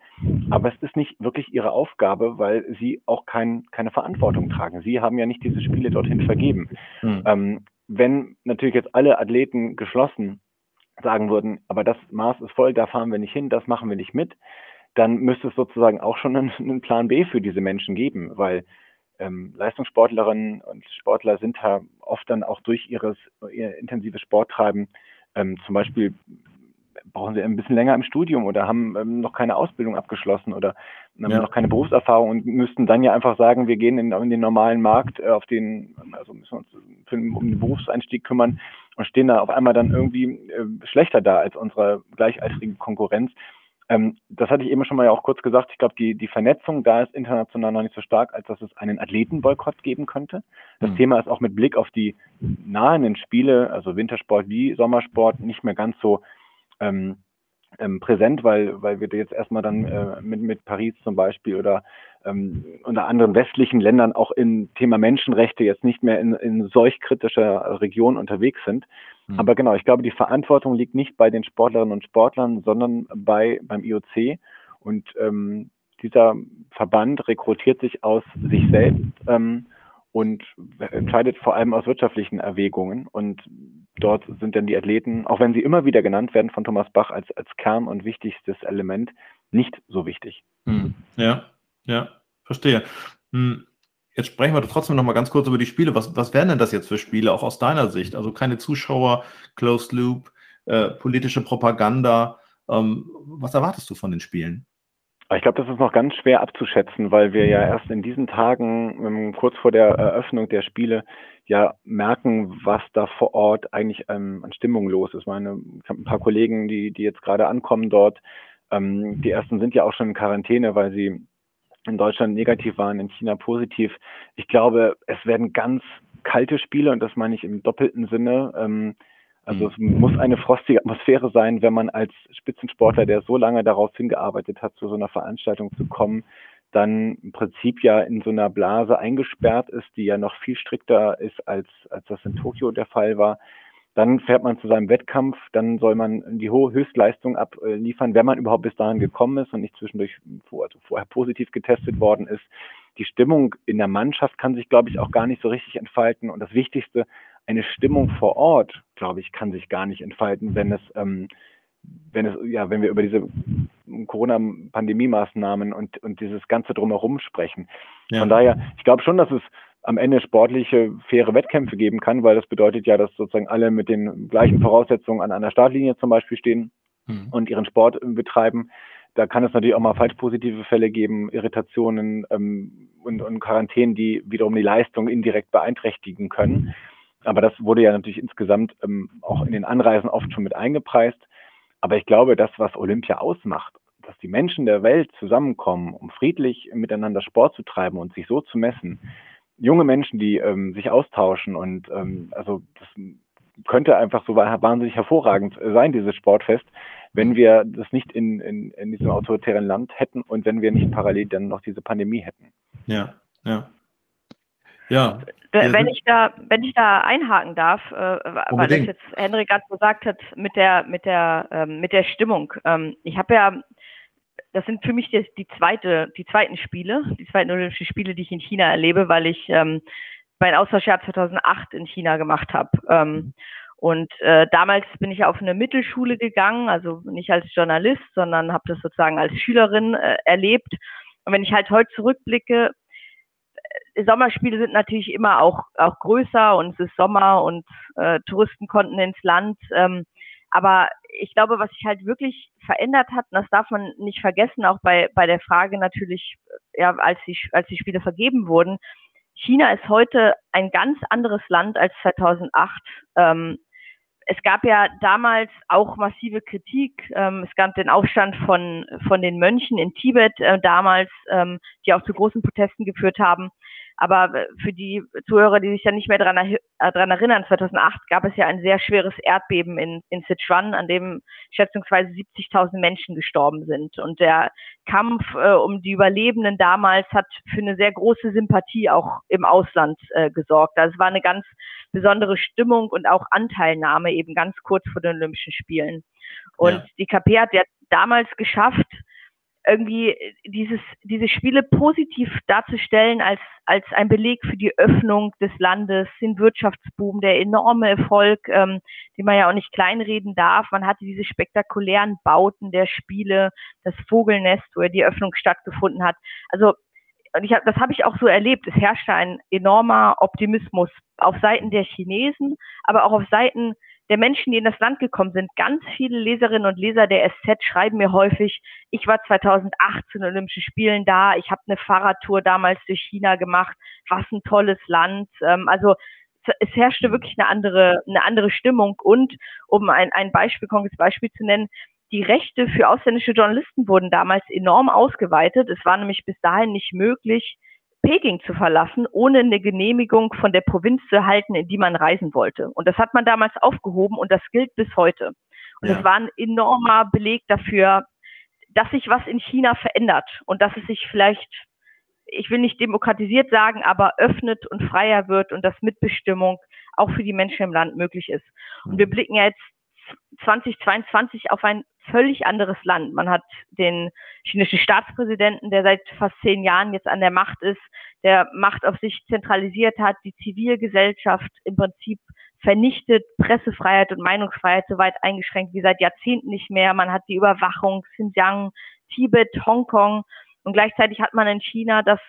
[0.49, 4.81] aber es ist nicht wirklich ihre Aufgabe, weil sie auch kein, keine Verantwortung tragen.
[4.81, 6.69] Sie haben ja nicht diese Spiele dorthin vergeben.
[7.01, 7.23] Hm.
[7.25, 10.41] Ähm, wenn natürlich jetzt alle Athleten geschlossen
[11.01, 13.97] sagen würden, aber das Maß ist voll, da fahren wir nicht hin, das machen wir
[13.97, 14.35] nicht mit,
[14.95, 18.65] dann müsste es sozusagen auch schon einen, einen Plan B für diese Menschen geben, weil
[19.19, 23.17] ähm, Leistungssportlerinnen und Sportler sind da oft dann auch durch ihres,
[23.51, 24.87] ihr intensives Sporttreiben
[25.35, 26.13] ähm, zum Beispiel
[27.13, 30.75] brauchen sie ein bisschen länger im Studium oder haben ähm, noch keine Ausbildung abgeschlossen oder
[31.17, 31.41] ähm, ja.
[31.41, 34.81] noch keine Berufserfahrung und müssten dann ja einfach sagen, wir gehen in, in den normalen
[34.81, 36.67] Markt, äh, auf den, also müssen wir uns
[37.07, 38.59] für, um den Berufseinstieg kümmern
[38.95, 43.31] und stehen da auf einmal dann irgendwie äh, schlechter da als unsere gleichaltrige Konkurrenz.
[43.87, 45.69] Ähm, das hatte ich eben schon mal ja auch kurz gesagt.
[45.71, 48.75] Ich glaube, die, die Vernetzung da ist international noch nicht so stark, als dass es
[48.77, 50.43] einen Athletenboykott geben könnte.
[50.79, 50.97] Das mhm.
[50.97, 55.75] Thema ist auch mit Blick auf die nahenden Spiele, also Wintersport wie Sommersport, nicht mehr
[55.75, 56.21] ganz so
[56.79, 57.17] ähm,
[57.79, 61.83] ähm, präsent, weil, weil wir jetzt erstmal dann äh, mit, mit Paris zum Beispiel oder
[62.23, 66.99] ähm, unter anderen westlichen Ländern auch im Thema Menschenrechte jetzt nicht mehr in, in solch
[66.99, 68.85] kritischer Region unterwegs sind.
[69.27, 69.39] Mhm.
[69.39, 73.59] Aber genau, ich glaube, die Verantwortung liegt nicht bei den Sportlerinnen und Sportlern, sondern bei
[73.63, 74.39] beim IOC.
[74.79, 75.69] Und ähm,
[76.01, 76.35] dieser
[76.71, 79.67] Verband rekrutiert sich aus sich selbst ähm,
[80.15, 80.45] und
[80.79, 83.05] entscheidet vor allem aus wirtschaftlichen Erwägungen.
[83.05, 83.41] Und
[83.97, 87.11] dort sind dann die Athleten, auch wenn sie immer wieder genannt werden von Thomas Bach
[87.11, 89.11] als, als Kern und wichtigstes Element,
[89.51, 90.45] nicht so wichtig.
[90.63, 90.93] Mhm.
[91.17, 91.43] Ja,
[91.83, 92.07] ja,
[92.45, 92.83] verstehe.
[93.33, 93.67] Hm.
[94.15, 95.95] Jetzt sprechen wir trotzdem noch mal ganz kurz über die Spiele.
[95.95, 98.15] Was, was wären denn das jetzt für Spiele, auch aus deiner Sicht?
[98.15, 99.25] Also keine Zuschauer,
[99.57, 100.31] Closed Loop,
[100.63, 102.39] äh, politische Propaganda.
[102.69, 104.65] Ähm, was erwartest du von den Spielen?
[105.33, 109.03] Ich glaube, das ist noch ganz schwer abzuschätzen, weil wir ja erst in diesen Tagen,
[109.03, 111.03] ähm, kurz vor der Eröffnung der Spiele,
[111.47, 115.21] ja merken, was da vor Ort eigentlich ähm, an Stimmung los ist.
[115.21, 118.19] Ich meine, ich habe ein paar Kollegen, die, die jetzt gerade ankommen dort.
[118.69, 121.19] Ähm, die ersten sind ja auch schon in Quarantäne, weil sie
[121.87, 123.95] in Deutschland negativ waren, in China positiv.
[124.35, 125.83] Ich glaube, es werden ganz
[126.23, 128.53] kalte Spiele und das meine ich im doppelten Sinne.
[128.57, 128.95] Ähm,
[129.45, 133.95] also es muss eine frostige Atmosphäre sein, wenn man als Spitzensportler, der so lange darauf
[133.95, 136.23] hingearbeitet hat, zu so einer Veranstaltung zu kommen,
[136.71, 141.19] dann im Prinzip ja in so einer Blase eingesperrt ist, die ja noch viel strikter
[141.21, 143.39] ist, als, als das in Tokio der Fall war.
[143.93, 148.37] Dann fährt man zu seinem Wettkampf, dann soll man die hohe Höchstleistung abliefern, wenn man
[148.37, 150.17] überhaupt bis dahin gekommen ist und nicht zwischendurch
[150.51, 152.43] also vorher positiv getestet worden ist.
[152.97, 156.29] Die Stimmung in der Mannschaft kann sich, glaube ich, auch gar nicht so richtig entfalten.
[156.29, 157.05] Und das Wichtigste,
[157.47, 161.27] eine Stimmung vor Ort, glaube ich, kann sich gar nicht entfalten, wenn es, ähm,
[162.11, 163.27] wenn es, ja, wenn wir über diese
[164.07, 167.67] Corona-Pandemie-Maßnahmen und, und dieses Ganze drumherum sprechen.
[168.09, 168.19] Ja.
[168.19, 169.41] Von daher, ich glaube schon, dass es
[169.83, 173.87] am Ende sportliche, faire Wettkämpfe geben kann, weil das bedeutet ja, dass sozusagen alle mit
[173.87, 176.71] den gleichen Voraussetzungen an einer Startlinie zum Beispiel stehen
[177.05, 177.27] mhm.
[177.29, 178.71] und ihren Sport betreiben.
[179.13, 183.95] Da kann es natürlich auch mal falsch positive Fälle geben, Irritationen ähm, und, und Quarantänen,
[183.95, 186.73] die wiederum die Leistung indirekt beeinträchtigen können.
[187.25, 191.17] Aber das wurde ja natürlich insgesamt ähm, auch in den Anreisen oft schon mit eingepreist.
[191.81, 193.73] Aber ich glaube, das, was Olympia ausmacht,
[194.03, 198.41] dass die Menschen der Welt zusammenkommen, um friedlich miteinander Sport zu treiben und sich so
[198.41, 198.99] zu messen,
[199.57, 202.87] junge Menschen, die ähm, sich austauschen und ähm, also das
[203.67, 206.65] könnte einfach so wahnsinnig hervorragend sein, dieses Sportfest,
[207.13, 210.91] wenn wir das nicht in, in, in diesem autoritären Land hätten und wenn wir nicht
[210.91, 212.51] parallel dann noch diese Pandemie hätten.
[212.85, 213.13] Ja,
[213.45, 213.69] ja.
[214.89, 215.19] Ja.
[215.51, 220.05] Wenn ich da, wenn ich da einhaken darf, äh, weil das jetzt Henrik gerade gesagt
[220.05, 222.53] hat mit der, mit der, ähm, mit der Stimmung.
[222.65, 223.61] Ähm, ich habe ja,
[224.51, 228.23] das sind für mich die, die zweite, die zweiten Spiele, die zweiten Olympischen Spiele, die
[228.23, 229.81] ich in China erlebe, weil ich ähm,
[230.39, 233.31] mein Austauschjahr 2008 in China gemacht habe.
[233.77, 238.63] Und äh, damals bin ich auf eine Mittelschule gegangen, also nicht als Journalist, sondern habe
[238.67, 240.73] das sozusagen als Schülerin äh, erlebt.
[241.25, 242.71] Und wenn ich halt heute zurückblicke,
[244.05, 247.65] Sommerspiele sind natürlich immer auch, auch größer und es ist Sommer und
[247.95, 249.57] äh, Touristen konnten ins Land.
[249.73, 250.05] Ähm,
[250.51, 254.65] aber ich glaube, was sich halt wirklich verändert hat, und das darf man nicht vergessen,
[254.65, 256.35] auch bei, bei der Frage natürlich,
[256.73, 258.77] ja, als die, als die Spiele vergeben wurden,
[259.35, 262.81] China ist heute ein ganz anderes Land als 2008.
[263.17, 263.57] Ähm,
[264.27, 267.03] es gab ja damals auch massive Kritik.
[267.13, 271.93] Ähm, es gab den Aufstand von, von den Mönchen in Tibet äh, damals, ähm, die
[271.93, 273.49] auch zu großen Protesten geführt haben.
[273.97, 274.29] Aber
[274.61, 278.45] für die Zuhörer, die sich ja nicht mehr daran, äh, erinnern, 2008 gab es ja
[278.45, 281.21] ein sehr schweres Erdbeben in, in Sichuan, an dem
[281.51, 283.97] schätzungsweise 70.000 Menschen gestorben sind.
[283.97, 284.51] Und der
[284.85, 289.97] Kampf äh, um die Überlebenden damals hat für eine sehr große Sympathie auch im Ausland
[290.11, 290.77] äh, gesorgt.
[290.77, 291.45] Also es war eine ganz
[291.93, 296.03] besondere Stimmung und auch Anteilnahme eben ganz kurz vor den Olympischen Spielen.
[296.57, 296.85] Und ja.
[296.97, 298.87] die KP hat ja damals geschafft,
[299.67, 305.51] irgendwie äh, dieses, diese Spiele positiv darzustellen als, als ein Beleg für die Öffnung des
[305.59, 308.79] Landes, den Wirtschaftsboom, der enorme Erfolg, ähm,
[309.17, 310.67] den man ja auch nicht kleinreden darf.
[310.71, 313.49] Man hatte diese spektakulären Bauten der Spiele,
[313.83, 316.15] das Vogelnest, wo ja die Öffnung stattgefunden hat.
[316.49, 316.73] Also
[317.35, 318.65] und ich hab, das habe ich auch so erlebt.
[318.65, 322.55] Es herrschte ein enormer Optimismus auf Seiten der Chinesen,
[322.85, 323.73] aber auch auf Seiten
[324.09, 325.49] der Menschen, die in das Land gekommen sind.
[325.55, 330.61] Ganz viele Leserinnen und Leser der SZ schreiben mir häufig, ich war 2008 zu Olympischen
[330.61, 333.75] Spielen da, ich habe eine Fahrradtour damals durch China gemacht,
[334.09, 335.29] was ein tolles Land.
[335.41, 335.95] Ähm, also
[336.59, 339.35] es herrschte wirklich eine andere, eine andere Stimmung und
[339.67, 341.67] um ein, ein Beispiel, konkretes Beispiel zu nennen,
[342.11, 345.69] die Rechte für ausländische Journalisten wurden damals enorm ausgeweitet.
[345.69, 347.57] Es war nämlich bis dahin nicht möglich,
[348.01, 352.33] Peking zu verlassen, ohne eine Genehmigung von der Provinz zu erhalten, in die man reisen
[352.33, 352.69] wollte.
[352.69, 355.31] Und das hat man damals aufgehoben und das gilt bis heute.
[355.81, 355.95] Und ja.
[355.95, 358.05] das war ein enormer Beleg dafür,
[358.69, 361.49] dass sich was in China verändert und dass es sich vielleicht,
[362.25, 366.57] ich will nicht demokratisiert sagen, aber öffnet und freier wird und dass Mitbestimmung
[366.97, 368.45] auch für die Menschen im Land möglich ist.
[368.85, 369.61] Und wir blicken ja jetzt
[370.43, 373.13] 2022 auf ein völlig anderes Land.
[373.13, 374.09] Man hat den
[374.43, 377.81] chinesischen Staatspräsidenten, der seit fast zehn Jahren jetzt an der Macht ist,
[378.23, 382.19] der Macht auf sich zentralisiert hat, die Zivilgesellschaft im Prinzip
[382.61, 386.93] vernichtet, Pressefreiheit und Meinungsfreiheit so weit eingeschränkt wie seit Jahrzehnten nicht mehr.
[386.93, 388.71] Man hat die Überwachung, Xinjiang,
[389.13, 390.23] Tibet, Hongkong
[390.63, 392.19] und gleichzeitig hat man in China, das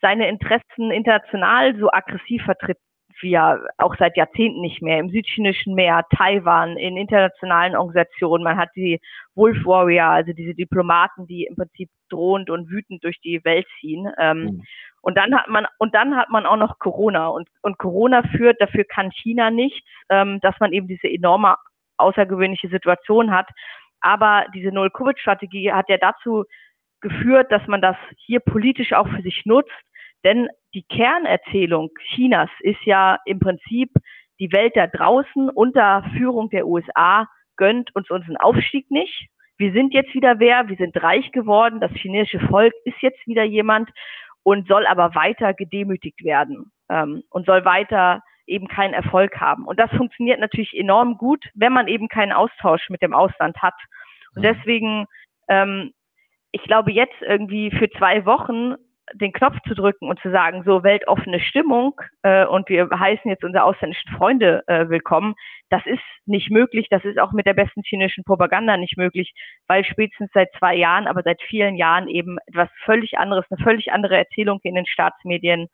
[0.00, 2.78] seine Interessen international so aggressiv vertritt
[3.22, 8.44] ja auch seit Jahrzehnten nicht mehr, im südchinesischen Meer, Taiwan, in internationalen Organisationen.
[8.44, 9.00] Man hat die
[9.34, 14.10] Wolf Warrior, also diese Diplomaten, die im Prinzip drohend und wütend durch die Welt ziehen.
[14.18, 14.62] Ähm, mhm.
[15.00, 18.60] Und dann hat man und dann hat man auch noch Corona und und Corona führt,
[18.60, 21.56] dafür kann China nichts, ähm, dass man eben diese enorme
[21.98, 23.48] außergewöhnliche Situation hat.
[24.00, 26.44] Aber diese Null-Covid-Strategie hat ja dazu
[27.00, 29.70] geführt, dass man das hier politisch auch für sich nutzt
[30.24, 33.90] denn die Kernerzählung Chinas ist ja im Prinzip,
[34.40, 39.28] die Welt da draußen unter Führung der USA gönnt uns unseren Aufstieg nicht.
[39.56, 43.44] Wir sind jetzt wieder wer, wir sind reich geworden, das chinesische Volk ist jetzt wieder
[43.44, 43.90] jemand
[44.42, 49.64] und soll aber weiter gedemütigt werden ähm, und soll weiter eben keinen Erfolg haben.
[49.64, 53.74] Und das funktioniert natürlich enorm gut, wenn man eben keinen Austausch mit dem Ausland hat.
[54.34, 54.54] Und mhm.
[54.54, 55.06] deswegen,
[55.48, 55.92] ähm,
[56.50, 58.74] ich glaube, jetzt irgendwie für zwei Wochen
[59.12, 63.44] den Knopf zu drücken und zu sagen, so weltoffene Stimmung äh, und wir heißen jetzt
[63.44, 65.34] unsere ausländischen Freunde äh, willkommen,
[65.70, 66.86] das ist nicht möglich.
[66.90, 69.32] Das ist auch mit der besten chinesischen Propaganda nicht möglich,
[69.66, 73.92] weil spätestens seit zwei Jahren, aber seit vielen Jahren eben etwas völlig anderes, eine völlig
[73.92, 75.68] andere Erzählung in den Staatsmedien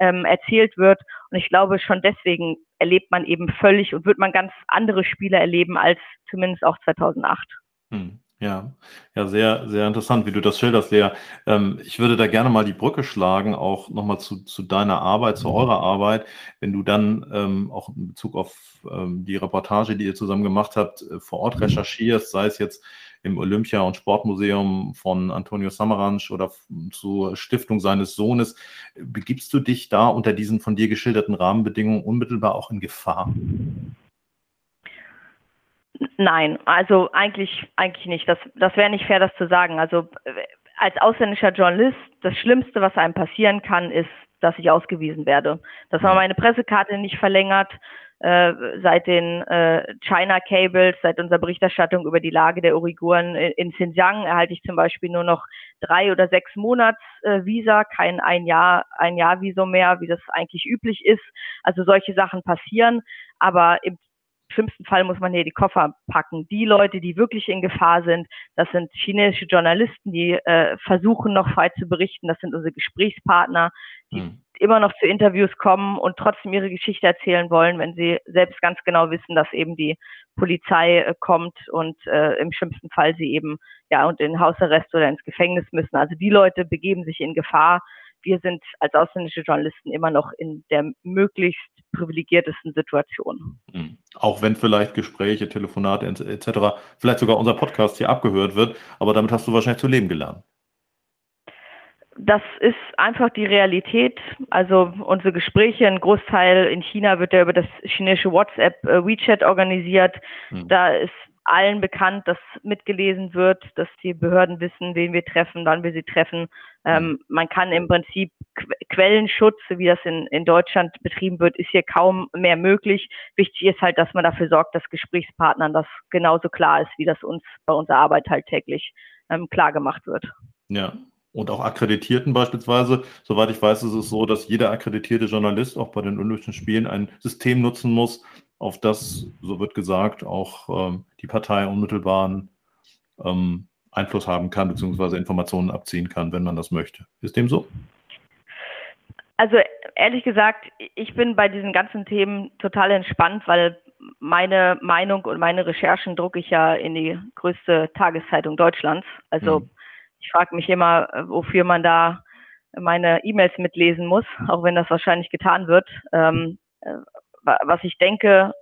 [0.00, 1.00] ähm, erzählt wird.
[1.30, 5.38] Und ich glaube, schon deswegen erlebt man eben völlig und wird man ganz andere Spiele
[5.38, 5.98] erleben als
[6.30, 7.38] zumindest auch 2008.
[7.90, 8.20] Hm.
[8.38, 8.74] Ja,
[9.14, 11.08] ja, sehr, sehr interessant, wie du das schilderst, Lea.
[11.46, 15.38] Ähm, ich würde da gerne mal die Brücke schlagen, auch nochmal zu, zu deiner Arbeit,
[15.38, 16.26] zu eurer Arbeit.
[16.60, 18.54] Wenn du dann ähm, auch in Bezug auf
[18.90, 22.84] ähm, die Reportage, die ihr zusammen gemacht habt, äh, vor Ort recherchierst, sei es jetzt
[23.22, 26.52] im Olympia- und Sportmuseum von Antonio Samaranch oder
[26.92, 28.54] zur Stiftung seines Sohnes,
[28.94, 33.34] begibst du dich da unter diesen von dir geschilderten Rahmenbedingungen unmittelbar auch in Gefahr?
[36.16, 38.28] Nein, also eigentlich, eigentlich nicht.
[38.28, 39.78] Das, das wäre nicht fair, das zu sagen.
[39.78, 40.32] Also äh,
[40.78, 44.08] als ausländischer Journalist, das Schlimmste, was einem passieren kann, ist,
[44.40, 45.60] dass ich ausgewiesen werde.
[45.90, 47.72] Dass man meine Pressekarte nicht verlängert,
[48.20, 53.52] äh, seit den äh, China Cables, seit unserer Berichterstattung über die Lage der Uiguren in,
[53.56, 55.44] in Xinjiang erhalte ich zum Beispiel nur noch
[55.80, 60.20] drei oder sechs Monats äh, Visa, kein ein Jahr, ein Jahr Visum mehr, wie das
[60.28, 61.24] eigentlich üblich ist.
[61.62, 63.02] Also solche Sachen passieren,
[63.38, 63.98] aber im
[64.56, 66.48] schlimmsten Fall muss man hier die Koffer packen.
[66.48, 68.26] Die Leute, die wirklich in Gefahr sind,
[68.56, 72.26] das sind chinesische Journalisten, die äh, versuchen noch frei zu berichten.
[72.26, 73.70] Das sind unsere Gesprächspartner,
[74.10, 74.40] die hm.
[74.58, 78.78] immer noch zu Interviews kommen und trotzdem ihre Geschichte erzählen wollen, wenn sie selbst ganz
[78.84, 79.96] genau wissen, dass eben die
[80.36, 83.58] Polizei äh, kommt und äh, im schlimmsten Fall sie eben
[83.90, 85.96] ja und in Hausarrest oder ins Gefängnis müssen.
[85.96, 87.82] Also die Leute begeben sich in Gefahr
[88.26, 91.60] wir sind als ausländische Journalisten immer noch in der möglichst
[91.92, 93.58] privilegiertesten Situation.
[93.72, 93.98] Mhm.
[94.16, 99.32] Auch wenn vielleicht Gespräche, Telefonate etc., vielleicht sogar unser Podcast hier abgehört wird, aber damit
[99.32, 100.42] hast du wahrscheinlich zu leben gelernt.
[102.18, 104.18] Das ist einfach die Realität.
[104.48, 109.42] Also unsere Gespräche, ein Großteil in China wird ja über das chinesische WhatsApp äh, WeChat
[109.42, 110.16] organisiert.
[110.50, 110.66] Mhm.
[110.66, 111.12] Da ist
[111.46, 116.02] allen bekannt, dass mitgelesen wird, dass die Behörden wissen, wen wir treffen, wann wir sie
[116.02, 116.48] treffen.
[116.84, 117.18] Ähm, mhm.
[117.28, 121.82] man kann im Prinzip Qu Quellenschutz, wie das in, in Deutschland betrieben wird, ist hier
[121.82, 123.08] kaum mehr möglich.
[123.36, 127.22] Wichtig ist halt, dass man dafür sorgt, dass Gesprächspartnern das genauso klar ist, wie das
[127.22, 128.92] uns bei unserer Arbeit halt täglich
[129.30, 130.24] ähm, klar gemacht wird.
[130.68, 130.92] Ja,
[131.36, 133.02] und auch Akkreditierten beispielsweise.
[133.22, 136.86] Soweit ich weiß, ist es so, dass jeder akkreditierte Journalist auch bei den Olympischen Spielen
[136.86, 138.24] ein System nutzen muss,
[138.58, 142.48] auf das, so wird gesagt, auch ähm, die Partei unmittelbaren
[143.24, 147.06] ähm, Einfluss haben kann, beziehungsweise Informationen abziehen kann, wenn man das möchte.
[147.20, 147.66] Ist dem so?
[149.38, 149.56] Also
[149.94, 153.78] ehrlich gesagt, ich bin bei diesen ganzen Themen total entspannt, weil
[154.18, 159.06] meine Meinung und meine Recherchen drucke ich ja in die größte Tageszeitung Deutschlands.
[159.30, 159.70] Also mhm.
[160.20, 162.22] ich frage mich immer, wofür man da
[162.78, 165.88] meine E-Mails mitlesen muss, auch wenn das wahrscheinlich getan wird.
[166.12, 166.94] Ähm, äh,
[167.46, 168.52] was ich denke,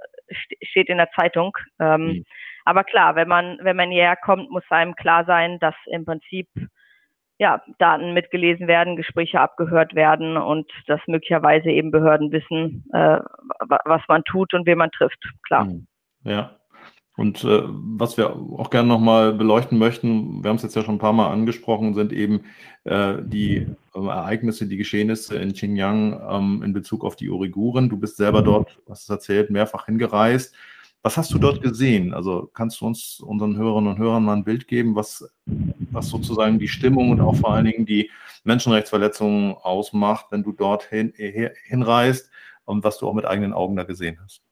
[0.62, 1.56] steht in der Zeitung.
[1.80, 2.24] Ähm, mhm.
[2.64, 6.48] Aber klar, wenn man, wenn man hierher kommt, muss einem klar sein, dass im Prinzip
[7.38, 13.18] ja, Daten mitgelesen werden, Gespräche abgehört werden und dass möglicherweise eben Behörden wissen, äh,
[13.58, 15.18] was man tut und wen man trifft.
[15.46, 15.64] Klar.
[15.64, 15.86] Mhm.
[16.22, 16.56] Ja.
[17.16, 20.96] Und äh, was wir auch gerne nochmal beleuchten möchten, wir haben es jetzt ja schon
[20.96, 22.40] ein paar Mal angesprochen, sind eben
[22.82, 27.88] äh, die äh, Ereignisse, die Geschehnisse in Xinjiang ähm, in Bezug auf die Uiguren.
[27.88, 30.54] Du bist selber dort, hast es erzählt, mehrfach hingereist.
[31.02, 32.14] Was hast du dort gesehen?
[32.14, 35.24] Also kannst du uns, unseren Hörerinnen und Hörern mal ein Bild geben, was,
[35.92, 38.10] was sozusagen die Stimmung und auch vor allen Dingen die
[38.42, 42.30] Menschenrechtsverletzungen ausmacht, wenn du dort hin, hinreist
[42.64, 44.42] und was du auch mit eigenen Augen da gesehen hast?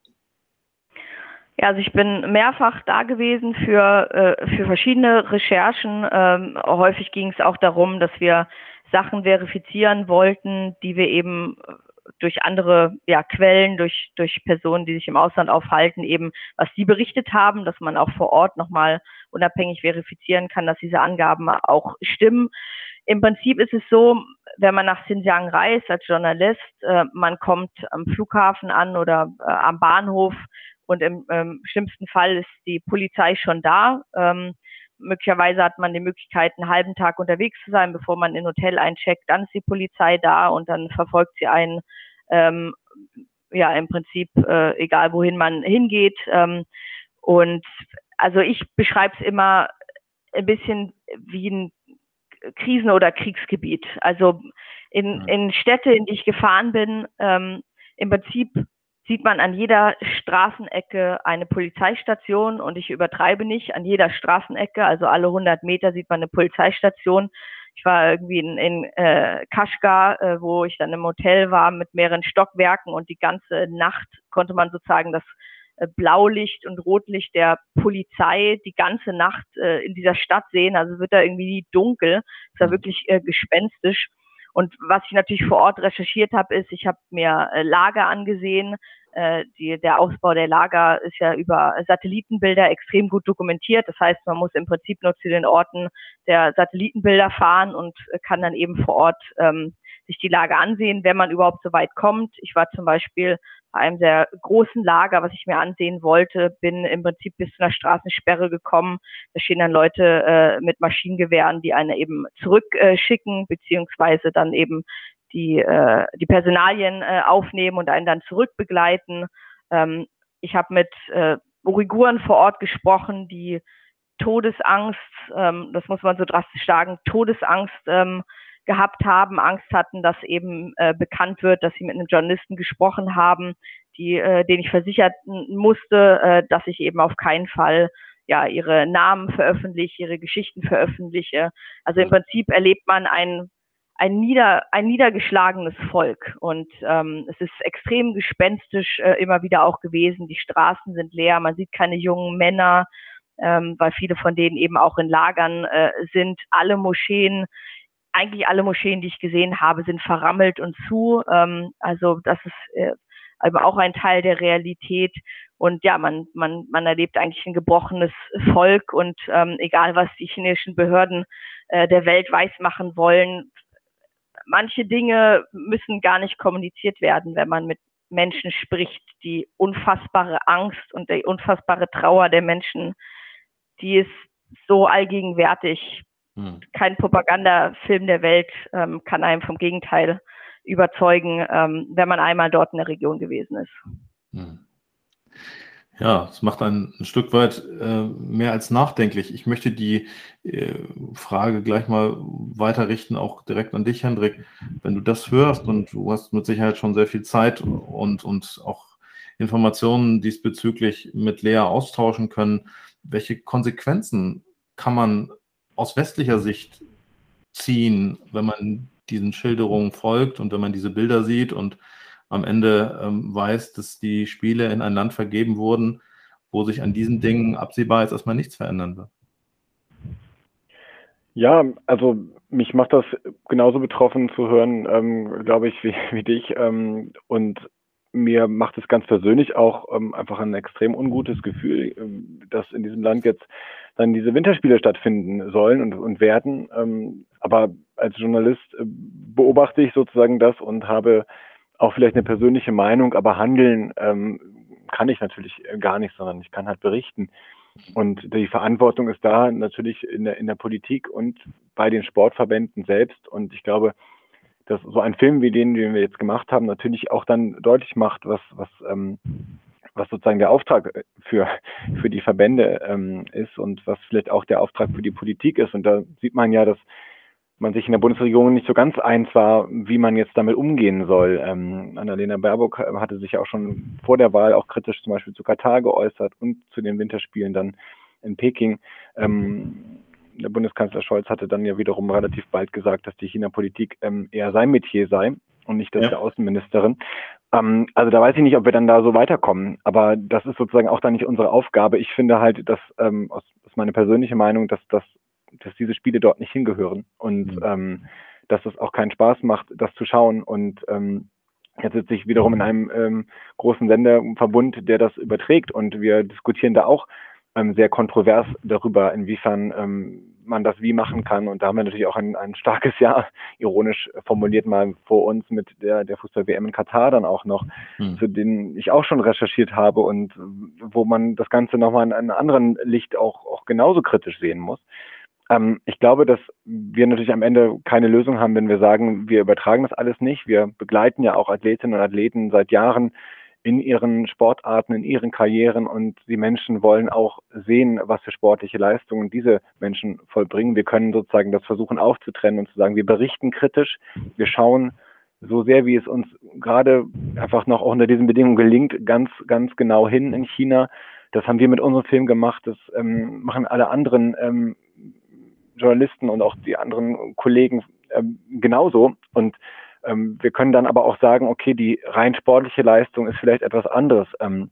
[1.57, 6.07] Ja, also ich bin mehrfach da gewesen für, äh, für verschiedene Recherchen.
[6.11, 8.47] Ähm, häufig ging es auch darum, dass wir
[8.91, 11.57] Sachen verifizieren wollten, die wir eben
[12.19, 16.85] durch andere ja, Quellen, durch, durch Personen, die sich im Ausland aufhalten, eben, was sie
[16.85, 19.01] berichtet haben, dass man auch vor Ort nochmal
[19.31, 22.49] unabhängig verifizieren kann, dass diese Angaben auch stimmen.
[23.05, 24.23] Im Prinzip ist es so,
[24.57, 29.51] wenn man nach Xinjiang reist als Journalist, äh, man kommt am Flughafen an oder äh,
[29.51, 30.33] am Bahnhof,
[30.85, 34.01] und im ähm, schlimmsten Fall ist die Polizei schon da.
[34.15, 34.53] Ähm,
[34.97, 38.47] möglicherweise hat man die Möglichkeit, einen halben Tag unterwegs zu sein, bevor man in ein
[38.47, 39.23] Hotel eincheckt.
[39.27, 41.81] Dann ist die Polizei da und dann verfolgt sie einen,
[42.31, 42.73] ähm,
[43.51, 46.17] ja, im Prinzip, äh, egal wohin man hingeht.
[46.31, 46.65] Ähm,
[47.21, 47.65] und
[48.17, 49.69] also ich beschreibe es immer
[50.33, 51.71] ein bisschen wie ein
[52.55, 53.85] Krisen- oder Kriegsgebiet.
[54.01, 54.41] Also
[54.89, 57.63] in, in Städte, in die ich gefahren bin, ähm,
[57.95, 58.49] im Prinzip
[59.07, 65.07] sieht man an jeder Straßenecke eine Polizeistation und ich übertreibe nicht, an jeder Straßenecke, also
[65.07, 67.29] alle 100 Meter sieht man eine Polizeistation.
[67.75, 71.93] Ich war irgendwie in, in äh, Kaschgar, äh, wo ich dann im Hotel war mit
[71.93, 75.23] mehreren Stockwerken und die ganze Nacht konnte man sozusagen das
[75.77, 80.75] äh, Blaulicht und Rotlicht der Polizei die ganze Nacht äh, in dieser Stadt sehen.
[80.75, 82.21] Also wird da irgendwie dunkel.
[82.53, 82.73] Es war mhm.
[82.73, 84.07] wirklich äh, gespenstisch.
[84.53, 88.75] Und was ich natürlich vor Ort recherchiert habe, ist, ich habe mir äh, Lager angesehen.
[89.15, 93.87] Äh, die, der Ausbau der Lager ist ja über Satellitenbilder extrem gut dokumentiert.
[93.87, 95.89] Das heißt, man muss im Prinzip nur zu den Orten
[96.27, 99.75] der Satellitenbilder fahren und kann dann eben vor Ort ähm,
[100.07, 102.33] sich die Lage ansehen, wenn man überhaupt so weit kommt.
[102.39, 103.37] Ich war zum Beispiel
[103.73, 107.63] bei einem sehr großen Lager, was ich mir ansehen wollte, bin im Prinzip bis zu
[107.63, 108.99] einer Straßensperre gekommen.
[109.33, 114.83] Da stehen dann Leute äh, mit Maschinengewehren, die eine eben zurückschicken, äh, beziehungsweise dann eben
[115.33, 119.27] die, äh, die Personalien äh, aufnehmen und einen dann zurückbegleiten.
[119.71, 120.07] Ähm,
[120.41, 123.61] ich habe mit äh, Uiguren vor Ort gesprochen, die
[124.19, 124.99] Todesangst,
[125.35, 128.23] ähm, das muss man so drastisch sagen, Todesangst ähm,
[128.65, 133.15] gehabt haben, Angst hatten, dass eben äh, bekannt wird, dass sie mit einem Journalisten gesprochen
[133.15, 133.55] haben,
[133.97, 137.89] die, äh, den ich versichern musste, äh, dass ich eben auf keinen Fall
[138.25, 141.49] ja ihre Namen veröffentliche, ihre Geschichten veröffentliche.
[141.83, 143.49] Also im Prinzip erlebt man ein
[144.03, 149.79] ein, nieder, ein niedergeschlagenes Volk und ähm, es ist extrem gespenstisch äh, immer wieder auch
[149.79, 150.27] gewesen.
[150.27, 152.85] Die Straßen sind leer, man sieht keine jungen Männer,
[153.41, 156.37] ähm, weil viele von denen eben auch in Lagern äh, sind.
[156.51, 157.45] Alle Moscheen,
[158.11, 161.23] eigentlich alle Moscheen, die ich gesehen habe, sind verrammelt und zu.
[161.31, 162.91] Ähm, also das ist äh,
[163.39, 165.15] aber auch ein Teil der Realität.
[165.57, 168.11] Und ja, man, man, man erlebt eigentlich ein gebrochenes
[168.51, 171.23] Volk und ähm, egal was die chinesischen Behörden
[171.69, 173.49] äh, der Welt weismachen wollen,
[174.45, 177.79] manche Dinge müssen gar nicht kommuniziert werden, wenn man mit
[178.09, 179.01] Menschen spricht.
[179.23, 182.93] Die unfassbare Angst und die unfassbare Trauer der Menschen,
[183.81, 184.11] die ist
[184.67, 186.03] so allgegenwärtig.
[186.35, 186.61] Hm.
[186.73, 190.19] Kein Propagandafilm der Welt ähm, kann einem vom Gegenteil
[190.63, 193.71] überzeugen, ähm, wenn man einmal dort in der Region gewesen ist.
[194.33, 194.65] Hm.
[195.99, 199.33] Ja, es macht einen ein Stück weit äh, mehr als nachdenklich.
[199.33, 200.07] Ich möchte die
[200.43, 200.73] äh,
[201.13, 204.43] Frage gleich mal weiterrichten, auch direkt an dich, Hendrik.
[204.81, 208.59] Wenn du das hörst und du hast mit Sicherheit schon sehr viel Zeit und, und
[208.65, 208.97] auch
[209.37, 212.69] Informationen diesbezüglich mit Lea austauschen können,
[213.03, 214.43] welche Konsequenzen
[214.75, 215.29] kann man
[215.75, 216.83] aus westlicher Sicht
[217.53, 221.77] ziehen, wenn man diesen Schilderungen folgt und wenn man diese Bilder sieht und
[222.33, 226.01] am Ende ähm, weiß, dass die Spiele in ein Land vergeben wurden,
[226.51, 229.09] wo sich an diesen Dingen absehbar ist, erstmal nichts verändern wird.
[231.35, 232.17] Ja, also
[232.49, 233.05] mich macht das
[233.49, 236.53] genauso betroffen zu hören, ähm, glaube ich, wie, wie dich.
[236.55, 237.59] Ähm, und
[238.13, 242.83] mir macht es ganz persönlich auch ähm, einfach ein extrem ungutes Gefühl, ähm, dass in
[242.83, 243.43] diesem Land jetzt
[243.95, 246.69] dann diese Winterspiele stattfinden sollen und, und werden.
[246.75, 251.25] Ähm, aber als Journalist äh, beobachte ich sozusagen das und habe
[251.83, 254.39] auch vielleicht eine persönliche Meinung, aber handeln ähm,
[254.89, 257.29] kann ich natürlich gar nicht, sondern ich kann halt berichten.
[257.93, 261.37] Und die Verantwortung ist da natürlich in der, in der Politik und
[261.75, 263.27] bei den Sportverbänden selbst.
[263.27, 263.93] Und ich glaube,
[264.65, 267.97] dass so ein Film wie den, den wir jetzt gemacht haben, natürlich auch dann deutlich
[267.97, 269.17] macht, was, was, ähm,
[269.93, 271.47] was sozusagen der Auftrag für,
[272.01, 275.73] für die Verbände ähm, ist und was vielleicht auch der Auftrag für die Politik ist.
[275.73, 276.77] Und da sieht man ja, dass
[277.63, 281.07] man sich in der Bundesregierung nicht so ganz eins war, wie man jetzt damit umgehen
[281.07, 281.41] soll.
[281.43, 285.33] Ähm, Annalena Baerbock hatte sich ja auch schon vor der Wahl auch kritisch zum Beispiel
[285.33, 287.75] zu Katar geäußert und zu den Winterspielen dann
[288.21, 288.79] in Peking.
[289.17, 289.99] Ähm,
[290.35, 294.51] der Bundeskanzler Scholz hatte dann ja wiederum relativ bald gesagt, dass die China-Politik ähm, eher
[294.51, 295.33] sein Metier sei
[295.65, 296.09] und nicht das ja.
[296.09, 296.97] der Außenministerin.
[297.53, 299.77] Ähm, also da weiß ich nicht, ob wir dann da so weiterkommen.
[299.83, 301.97] Aber das ist sozusagen auch dann nicht unsere Aufgabe.
[301.97, 305.03] Ich finde halt, dass ähm, aus, aus meiner persönlichen Meinung, dass das
[305.59, 307.63] dass diese Spiele dort nicht hingehören und mhm.
[307.63, 308.05] ähm,
[308.47, 310.43] dass es auch keinen Spaß macht, das zu schauen.
[310.43, 311.29] Und ähm,
[311.81, 313.25] jetzt sitze ich wiederum in einem ähm,
[313.57, 317.07] großen Senderverbund, der das überträgt und wir diskutieren da auch
[317.55, 321.47] ähm, sehr kontrovers darüber, inwiefern ähm, man das wie machen kann.
[321.47, 323.27] Und da haben wir natürlich auch ein, ein starkes Jahr,
[323.59, 327.65] ironisch formuliert mal vor uns mit der, der Fußball-WM in Katar dann auch noch,
[327.97, 328.17] hm.
[328.17, 330.33] zu denen ich auch schon recherchiert habe und
[330.81, 334.79] wo man das Ganze nochmal in einem anderen Licht auch, auch genauso kritisch sehen muss.
[335.49, 339.41] Ähm, ich glaube, dass wir natürlich am Ende keine Lösung haben, wenn wir sagen, wir
[339.41, 340.47] übertragen das alles nicht.
[340.47, 343.11] Wir begleiten ja auch Athletinnen und Athleten seit Jahren
[343.63, 348.77] in ihren Sportarten, in ihren Karrieren und die Menschen wollen auch sehen, was für sportliche
[348.77, 350.75] Leistungen diese Menschen vollbringen.
[350.75, 353.97] Wir können sozusagen das versuchen aufzutrennen und zu sagen, wir berichten kritisch,
[354.35, 354.91] wir schauen
[355.39, 356.27] so sehr, wie es uns
[356.59, 357.05] gerade
[357.37, 360.89] einfach noch auch unter diesen Bedingungen gelingt, ganz, ganz genau hin in China.
[361.31, 364.75] Das haben wir mit unserem Film gemacht, das ähm, machen alle anderen ähm,
[365.75, 369.13] Journalisten und auch die anderen Kollegen ähm, genauso.
[369.33, 369.55] Und
[370.05, 373.85] ähm, wir können dann aber auch sagen, okay, die rein sportliche Leistung ist vielleicht etwas
[373.85, 374.27] anderes.
[374.39, 374.71] Ähm,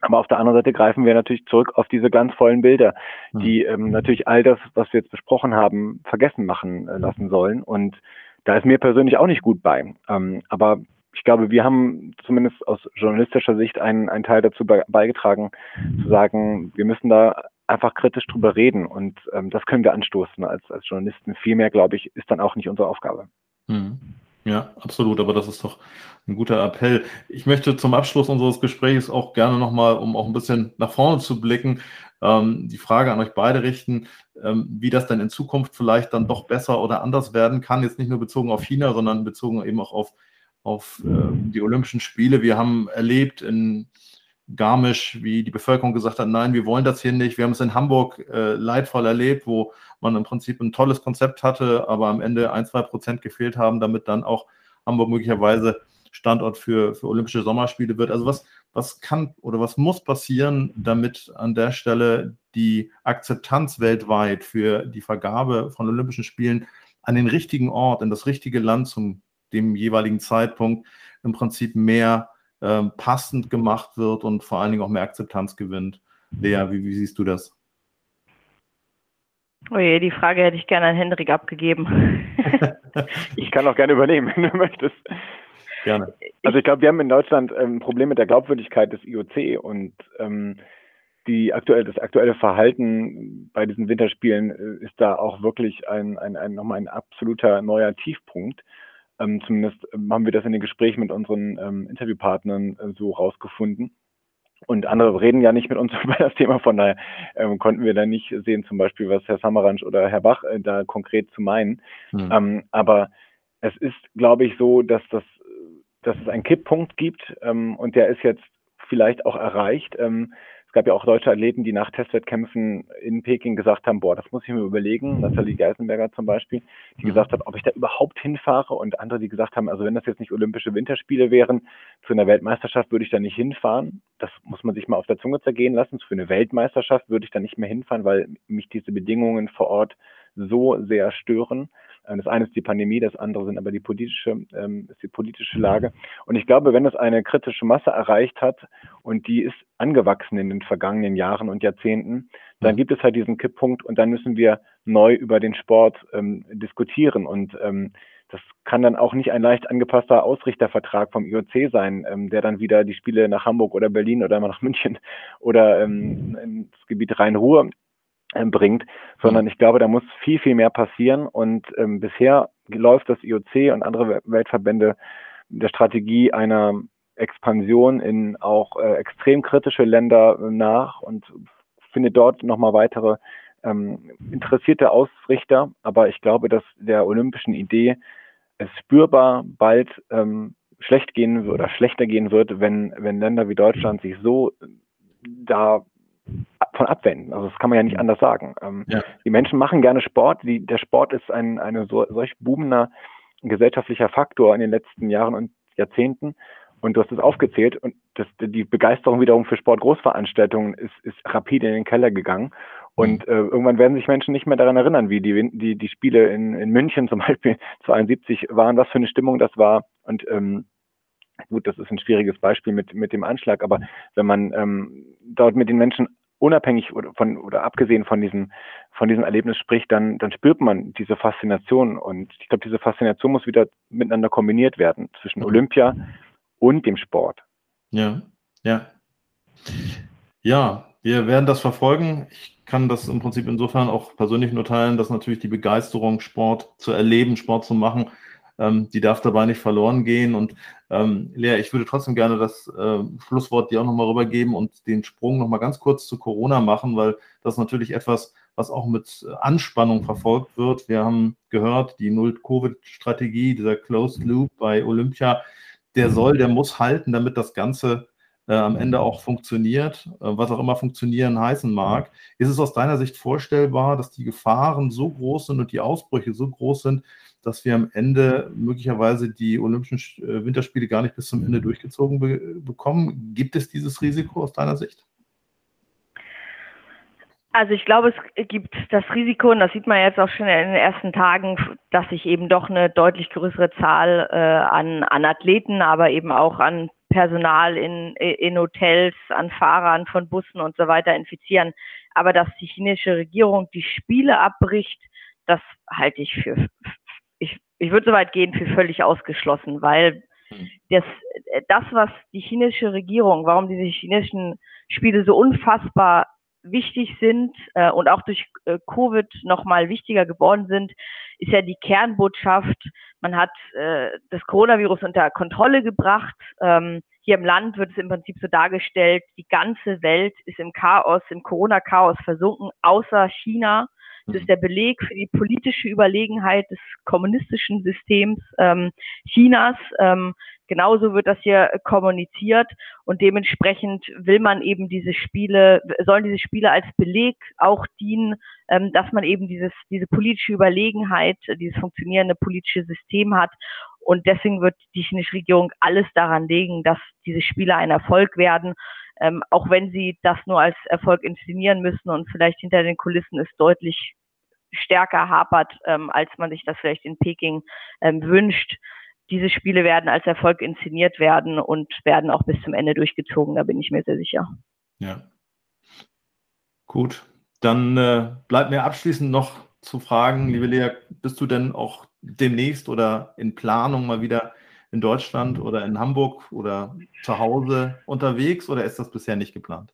[0.00, 2.94] aber auf der anderen Seite greifen wir natürlich zurück auf diese ganz vollen Bilder,
[3.30, 3.40] hm.
[3.40, 7.62] die ähm, natürlich all das, was wir jetzt besprochen haben, vergessen machen äh, lassen sollen.
[7.62, 7.96] Und
[8.44, 9.94] da ist mir persönlich auch nicht gut bei.
[10.08, 10.80] Ähm, aber
[11.14, 15.50] ich glaube, wir haben zumindest aus journalistischer Sicht einen, einen Teil dazu beigetragen,
[16.02, 17.42] zu sagen, wir müssen da
[17.72, 21.34] einfach kritisch drüber reden und ähm, das können wir anstoßen als, als Journalisten.
[21.36, 23.28] Viel mehr, glaube ich, ist dann auch nicht unsere Aufgabe.
[23.66, 23.98] Mhm.
[24.44, 25.78] Ja, absolut, aber das ist doch
[26.26, 27.04] ein guter Appell.
[27.28, 31.20] Ich möchte zum Abschluss unseres Gesprächs auch gerne nochmal, um auch ein bisschen nach vorne
[31.20, 31.80] zu blicken,
[32.20, 34.08] ähm, die Frage an euch beide richten,
[34.42, 37.82] ähm, wie das denn in Zukunft vielleicht dann doch besser oder anders werden kann.
[37.82, 40.12] Jetzt nicht nur bezogen auf China, sondern bezogen eben auch auf,
[40.64, 42.42] auf äh, die Olympischen Spiele.
[42.42, 43.86] Wir haben erlebt in
[44.56, 47.38] Garmisch, wie die Bevölkerung gesagt hat, nein, wir wollen das hier nicht.
[47.38, 51.42] Wir haben es in Hamburg äh, leidvoll erlebt, wo man im Prinzip ein tolles Konzept
[51.42, 54.46] hatte, aber am Ende ein, zwei Prozent gefehlt haben, damit dann auch
[54.84, 55.80] Hamburg möglicherweise
[56.10, 58.10] Standort für, für Olympische Sommerspiele wird.
[58.10, 64.44] Also was, was kann oder was muss passieren, damit an der Stelle die Akzeptanz weltweit
[64.44, 66.66] für die Vergabe von Olympischen Spielen
[67.02, 69.22] an den richtigen Ort, in das richtige Land zum
[69.52, 70.86] dem jeweiligen Zeitpunkt
[71.22, 72.30] im Prinzip mehr
[72.62, 76.00] äh, passend gemacht wird und vor allen Dingen auch mehr Akzeptanz gewinnt.
[76.30, 77.54] Lea, wie, wie siehst du das?
[79.70, 82.26] Oh je, die Frage hätte ich gerne an Hendrik abgegeben.
[83.36, 84.96] ich kann auch gerne übernehmen, wenn du möchtest.
[85.84, 86.14] Gerne.
[86.44, 89.62] Also ich glaube, wir haben in Deutschland ähm, ein Problem mit der Glaubwürdigkeit des IOC
[89.62, 90.56] und ähm,
[91.26, 96.36] die aktuell, das aktuelle Verhalten bei diesen Winterspielen äh, ist da auch wirklich ein, ein,
[96.36, 98.62] ein nochmal ein absoluter neuer Tiefpunkt.
[99.22, 103.10] Ähm, zumindest ähm, haben wir das in den Gesprächen mit unseren ähm, Interviewpartnern äh, so
[103.10, 103.94] rausgefunden.
[104.66, 106.96] Und andere reden ja nicht mit uns über das Thema, von daher
[107.36, 110.60] ähm, konnten wir da nicht sehen, zum Beispiel, was Herr Samaranch oder Herr Bach äh,
[110.60, 111.80] da konkret zu meinen.
[112.12, 112.30] Mhm.
[112.32, 113.08] Ähm, aber
[113.60, 115.22] es ist, glaube ich, so, dass das,
[116.02, 118.42] dass es einen Kipppunkt gibt ähm, und der ist jetzt
[118.88, 119.96] vielleicht auch erreicht.
[119.98, 120.34] Ähm,
[120.72, 124.24] es gab ja auch deutsche Athleten, die nach Testwettkämpfen in Peking gesagt haben, boah, das
[124.32, 125.20] muss ich mir überlegen.
[125.20, 126.62] Nathalie Geisenberger zum Beispiel,
[126.96, 127.08] die mhm.
[127.08, 128.72] gesagt hat, ob ich da überhaupt hinfahre.
[128.72, 131.68] Und andere, die gesagt haben, also wenn das jetzt nicht Olympische Winterspiele wären,
[132.06, 134.00] zu einer Weltmeisterschaft würde ich da nicht hinfahren.
[134.18, 136.00] Das muss man sich mal auf der Zunge zergehen lassen.
[136.08, 139.94] Für eine Weltmeisterschaft würde ich da nicht mehr hinfahren, weil mich diese Bedingungen vor Ort
[140.34, 141.68] so sehr stören.
[142.06, 145.08] Ähm, das eine ist die Pandemie, das andere sind aber die politische, ähm, ist die
[145.08, 145.92] politische Lage.
[146.26, 148.66] Und ich glaube, wenn es eine kritische Masse erreicht hat
[149.02, 152.28] und die ist angewachsen in den vergangenen Jahren und Jahrzehnten,
[152.60, 152.76] dann mhm.
[152.76, 157.26] gibt es halt diesen Kipppunkt und dann müssen wir neu über den Sport ähm, diskutieren.
[157.26, 157.92] Und ähm,
[158.28, 162.60] das kann dann auch nicht ein leicht angepasster Ausrichtervertrag vom IOC sein, ähm, der dann
[162.60, 164.98] wieder die Spiele nach Hamburg oder Berlin oder mal nach München
[165.40, 167.70] oder ähm, ins Gebiet Rhein-Ruhr
[168.50, 168.84] bringt,
[169.20, 171.26] sondern ich glaube, da muss viel, viel mehr passieren.
[171.26, 174.96] Und ähm, bisher läuft das IOC und andere Weltverbände
[175.48, 176.72] der Strategie einer
[177.16, 181.24] Expansion in auch äh, extrem kritische Länder nach und
[181.92, 183.16] findet dort nochmal weitere
[183.62, 185.70] ähm, interessierte Ausrichter.
[185.82, 187.96] Aber ich glaube, dass der olympischen Idee
[188.58, 194.00] es spürbar bald ähm, schlecht gehen oder schlechter gehen wird, wenn, wenn Länder wie Deutschland
[194.02, 194.52] sich so
[195.22, 195.84] da
[196.74, 197.32] von abwenden.
[197.32, 198.54] Also das kann man ja nicht anders sagen.
[198.62, 199.02] Ähm, ja.
[199.24, 200.42] Die Menschen machen gerne Sport.
[200.42, 202.90] Die, der Sport ist ein eine so, solch boomender
[203.42, 206.34] gesellschaftlicher Faktor in den letzten Jahren und Jahrzehnten.
[206.80, 211.68] Und du hast es aufgezählt und das, die Begeisterung wiederum für Sportgroßveranstaltungen ist, ist rapide
[211.68, 212.50] in den Keller gegangen.
[212.94, 213.32] Und mhm.
[213.32, 216.54] äh, irgendwann werden sich Menschen nicht mehr daran erinnern, wie die, die, die Spiele in,
[216.54, 217.56] in München zum Beispiel
[217.86, 219.84] 72 waren, was für eine Stimmung das war.
[220.02, 220.66] Und ähm,
[221.48, 223.80] gut, das ist ein schwieriges Beispiel mit, mit dem Anschlag, aber
[224.14, 228.50] wenn man ähm, dort mit den Menschen unabhängig oder von oder abgesehen von diesem
[228.90, 233.32] von diesem Erlebnis spricht, dann dann spürt man diese Faszination und ich glaube, diese Faszination
[233.32, 235.94] muss wieder miteinander kombiniert werden zwischen Olympia
[236.58, 237.42] und dem Sport.
[237.90, 238.22] Ja,
[238.64, 238.86] ja,
[240.42, 242.26] ja, wir werden das verfolgen.
[242.30, 246.70] Ich kann das im Prinzip insofern auch persönlich nur teilen, dass natürlich die Begeisterung, Sport
[246.78, 248.10] zu erleben, Sport zu machen,
[248.62, 250.34] ähm, die darf dabei nicht verloren gehen.
[250.34, 250.54] Und
[250.88, 255.02] ähm, Lea, ich würde trotzdem gerne das äh, Schlusswort dir auch nochmal rübergeben und den
[255.02, 260.04] Sprung nochmal ganz kurz zu Corona machen, weil das natürlich etwas, was auch mit Anspannung
[260.04, 260.88] verfolgt wird.
[260.88, 265.42] Wir haben gehört, die Null-Covid-Strategie, dieser Closed Loop bei Olympia,
[265.96, 268.08] der soll, der muss halten, damit das Ganze
[268.46, 272.10] äh, am Ende auch funktioniert, äh, was auch immer funktionieren heißen mag.
[272.38, 276.32] Ist es aus deiner Sicht vorstellbar, dass die Gefahren so groß sind und die Ausbrüche
[276.32, 277.02] so groß sind,
[277.42, 282.18] dass wir am Ende möglicherweise die Olympischen äh, Winterspiele gar nicht bis zum Ende durchgezogen
[282.18, 283.32] be bekommen?
[283.34, 285.04] Gibt es dieses Risiko aus deiner Sicht?
[287.54, 290.68] Also ich glaube, es gibt das Risiko, und das sieht man jetzt auch schon in
[290.68, 291.56] den ersten Tagen,
[291.90, 296.58] dass sich eben doch eine deutlich größere Zahl äh, an, an Athleten, aber eben auch
[296.60, 301.74] an Personal in, in Hotels, an Fahrern von Bussen und so weiter infizieren.
[302.14, 304.98] Aber dass die chinesische Regierung die Spiele abbricht,
[305.46, 306.68] das halte ich für,
[307.86, 310.68] ich, würde so weit gehen, für völlig ausgeschlossen, weil hm.
[310.90, 311.04] das,
[311.68, 314.58] das, was die chinesische Regierung, warum diese chinesischen
[314.88, 316.26] Spiele so unfassbar
[316.62, 320.92] wichtig sind äh, und auch durch äh, Covid nochmal wichtiger geworden sind,
[321.38, 322.78] ist ja die Kernbotschaft,
[323.20, 326.34] man hat äh, das Coronavirus unter Kontrolle gebracht.
[326.60, 330.72] Ähm, hier im Land wird es im Prinzip so dargestellt, die ganze Welt ist im
[330.72, 333.86] Chaos, im Corona-Chaos versunken, außer China.
[334.26, 334.46] Das ist mhm.
[334.46, 338.90] der Beleg für die politische Überlegenheit des kommunistischen Systems ähm,
[339.28, 339.76] Chinas.
[339.98, 340.34] Ähm,
[340.68, 342.68] genauso wird das hier kommuniziert
[343.04, 348.36] und dementsprechend will man eben diese Spiele, sollen diese Spiele als Beleg auch dienen,
[348.68, 353.50] ähm, dass man eben dieses, diese politische Überlegenheit, dieses funktionierende politische System hat
[354.04, 358.74] und deswegen wird die chinesische Regierung alles daran legen, dass diese Spiele ein Erfolg werden,
[359.22, 363.38] ähm, auch wenn sie das nur als Erfolg inszenieren müssen und vielleicht hinter den Kulissen
[363.38, 364.14] es deutlich
[364.72, 367.62] stärker hapert, ähm, als man sich das vielleicht in Peking
[368.00, 368.76] ähm, wünscht
[369.32, 373.62] diese Spiele werden als Erfolg inszeniert werden und werden auch bis zum Ende durchgezogen, da
[373.62, 374.46] bin ich mir sehr sicher.
[374.98, 375.22] Ja.
[376.86, 377.24] Gut,
[377.60, 382.88] dann äh, bleibt mir abschließend noch zu fragen, liebe Lea, bist du denn auch demnächst
[382.90, 384.52] oder in Planung mal wieder
[384.92, 389.92] in Deutschland oder in Hamburg oder zu Hause unterwegs oder ist das bisher nicht geplant?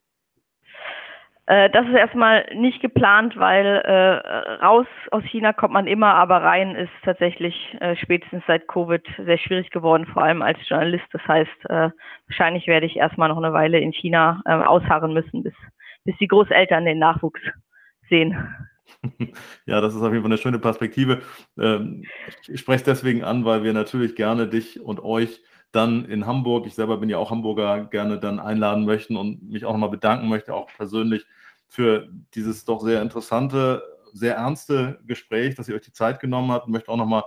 [1.49, 6.43] Äh, das ist erstmal nicht geplant, weil äh, raus aus China kommt man immer, aber
[6.43, 11.07] rein ist tatsächlich äh, spätestens seit Covid sehr schwierig geworden, vor allem als Journalist.
[11.11, 11.89] Das heißt, äh,
[12.27, 15.55] wahrscheinlich werde ich erstmal noch eine Weile in China äh, ausharren müssen, bis,
[16.05, 17.41] bis die Großeltern den Nachwuchs
[18.09, 18.37] sehen.
[19.65, 21.21] Ja, das ist auf jeden Fall eine schöne Perspektive.
[21.57, 22.05] Ähm,
[22.47, 26.65] ich spreche es deswegen an, weil wir natürlich gerne dich und euch dann in Hamburg,
[26.65, 30.27] ich selber bin ja auch Hamburger, gerne dann einladen möchten und mich auch nochmal bedanken
[30.27, 31.25] möchte, auch persönlich
[31.67, 36.67] für dieses doch sehr interessante, sehr ernste Gespräch, dass ihr euch die Zeit genommen habt.
[36.67, 37.23] Ich möchte auch nochmal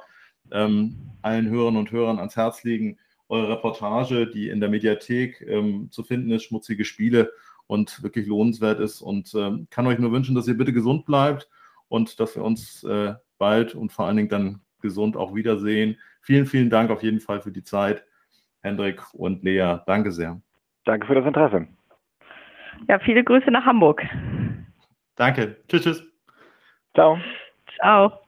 [0.50, 2.98] ähm, allen Hörern und Hörern ans Herz legen,
[3.28, 7.32] eure Reportage, die in der Mediathek ähm, zu finden ist, schmutzige Spiele
[7.72, 9.00] und wirklich lohnenswert ist.
[9.00, 11.48] Und ähm, kann euch nur wünschen, dass ihr bitte gesund bleibt
[11.88, 15.96] und dass wir uns äh, bald und vor allen Dingen dann gesund auch wiedersehen.
[16.20, 18.04] Vielen, vielen Dank auf jeden Fall für die Zeit,
[18.60, 19.78] Hendrik und Lea.
[19.86, 20.38] Danke sehr.
[20.84, 21.66] Danke für das Interesse.
[22.88, 24.02] Ja, viele Grüße nach Hamburg.
[25.16, 25.56] Danke.
[25.66, 26.04] Tschüss, tschüss.
[26.94, 27.18] Ciao.
[27.78, 28.21] Ciao.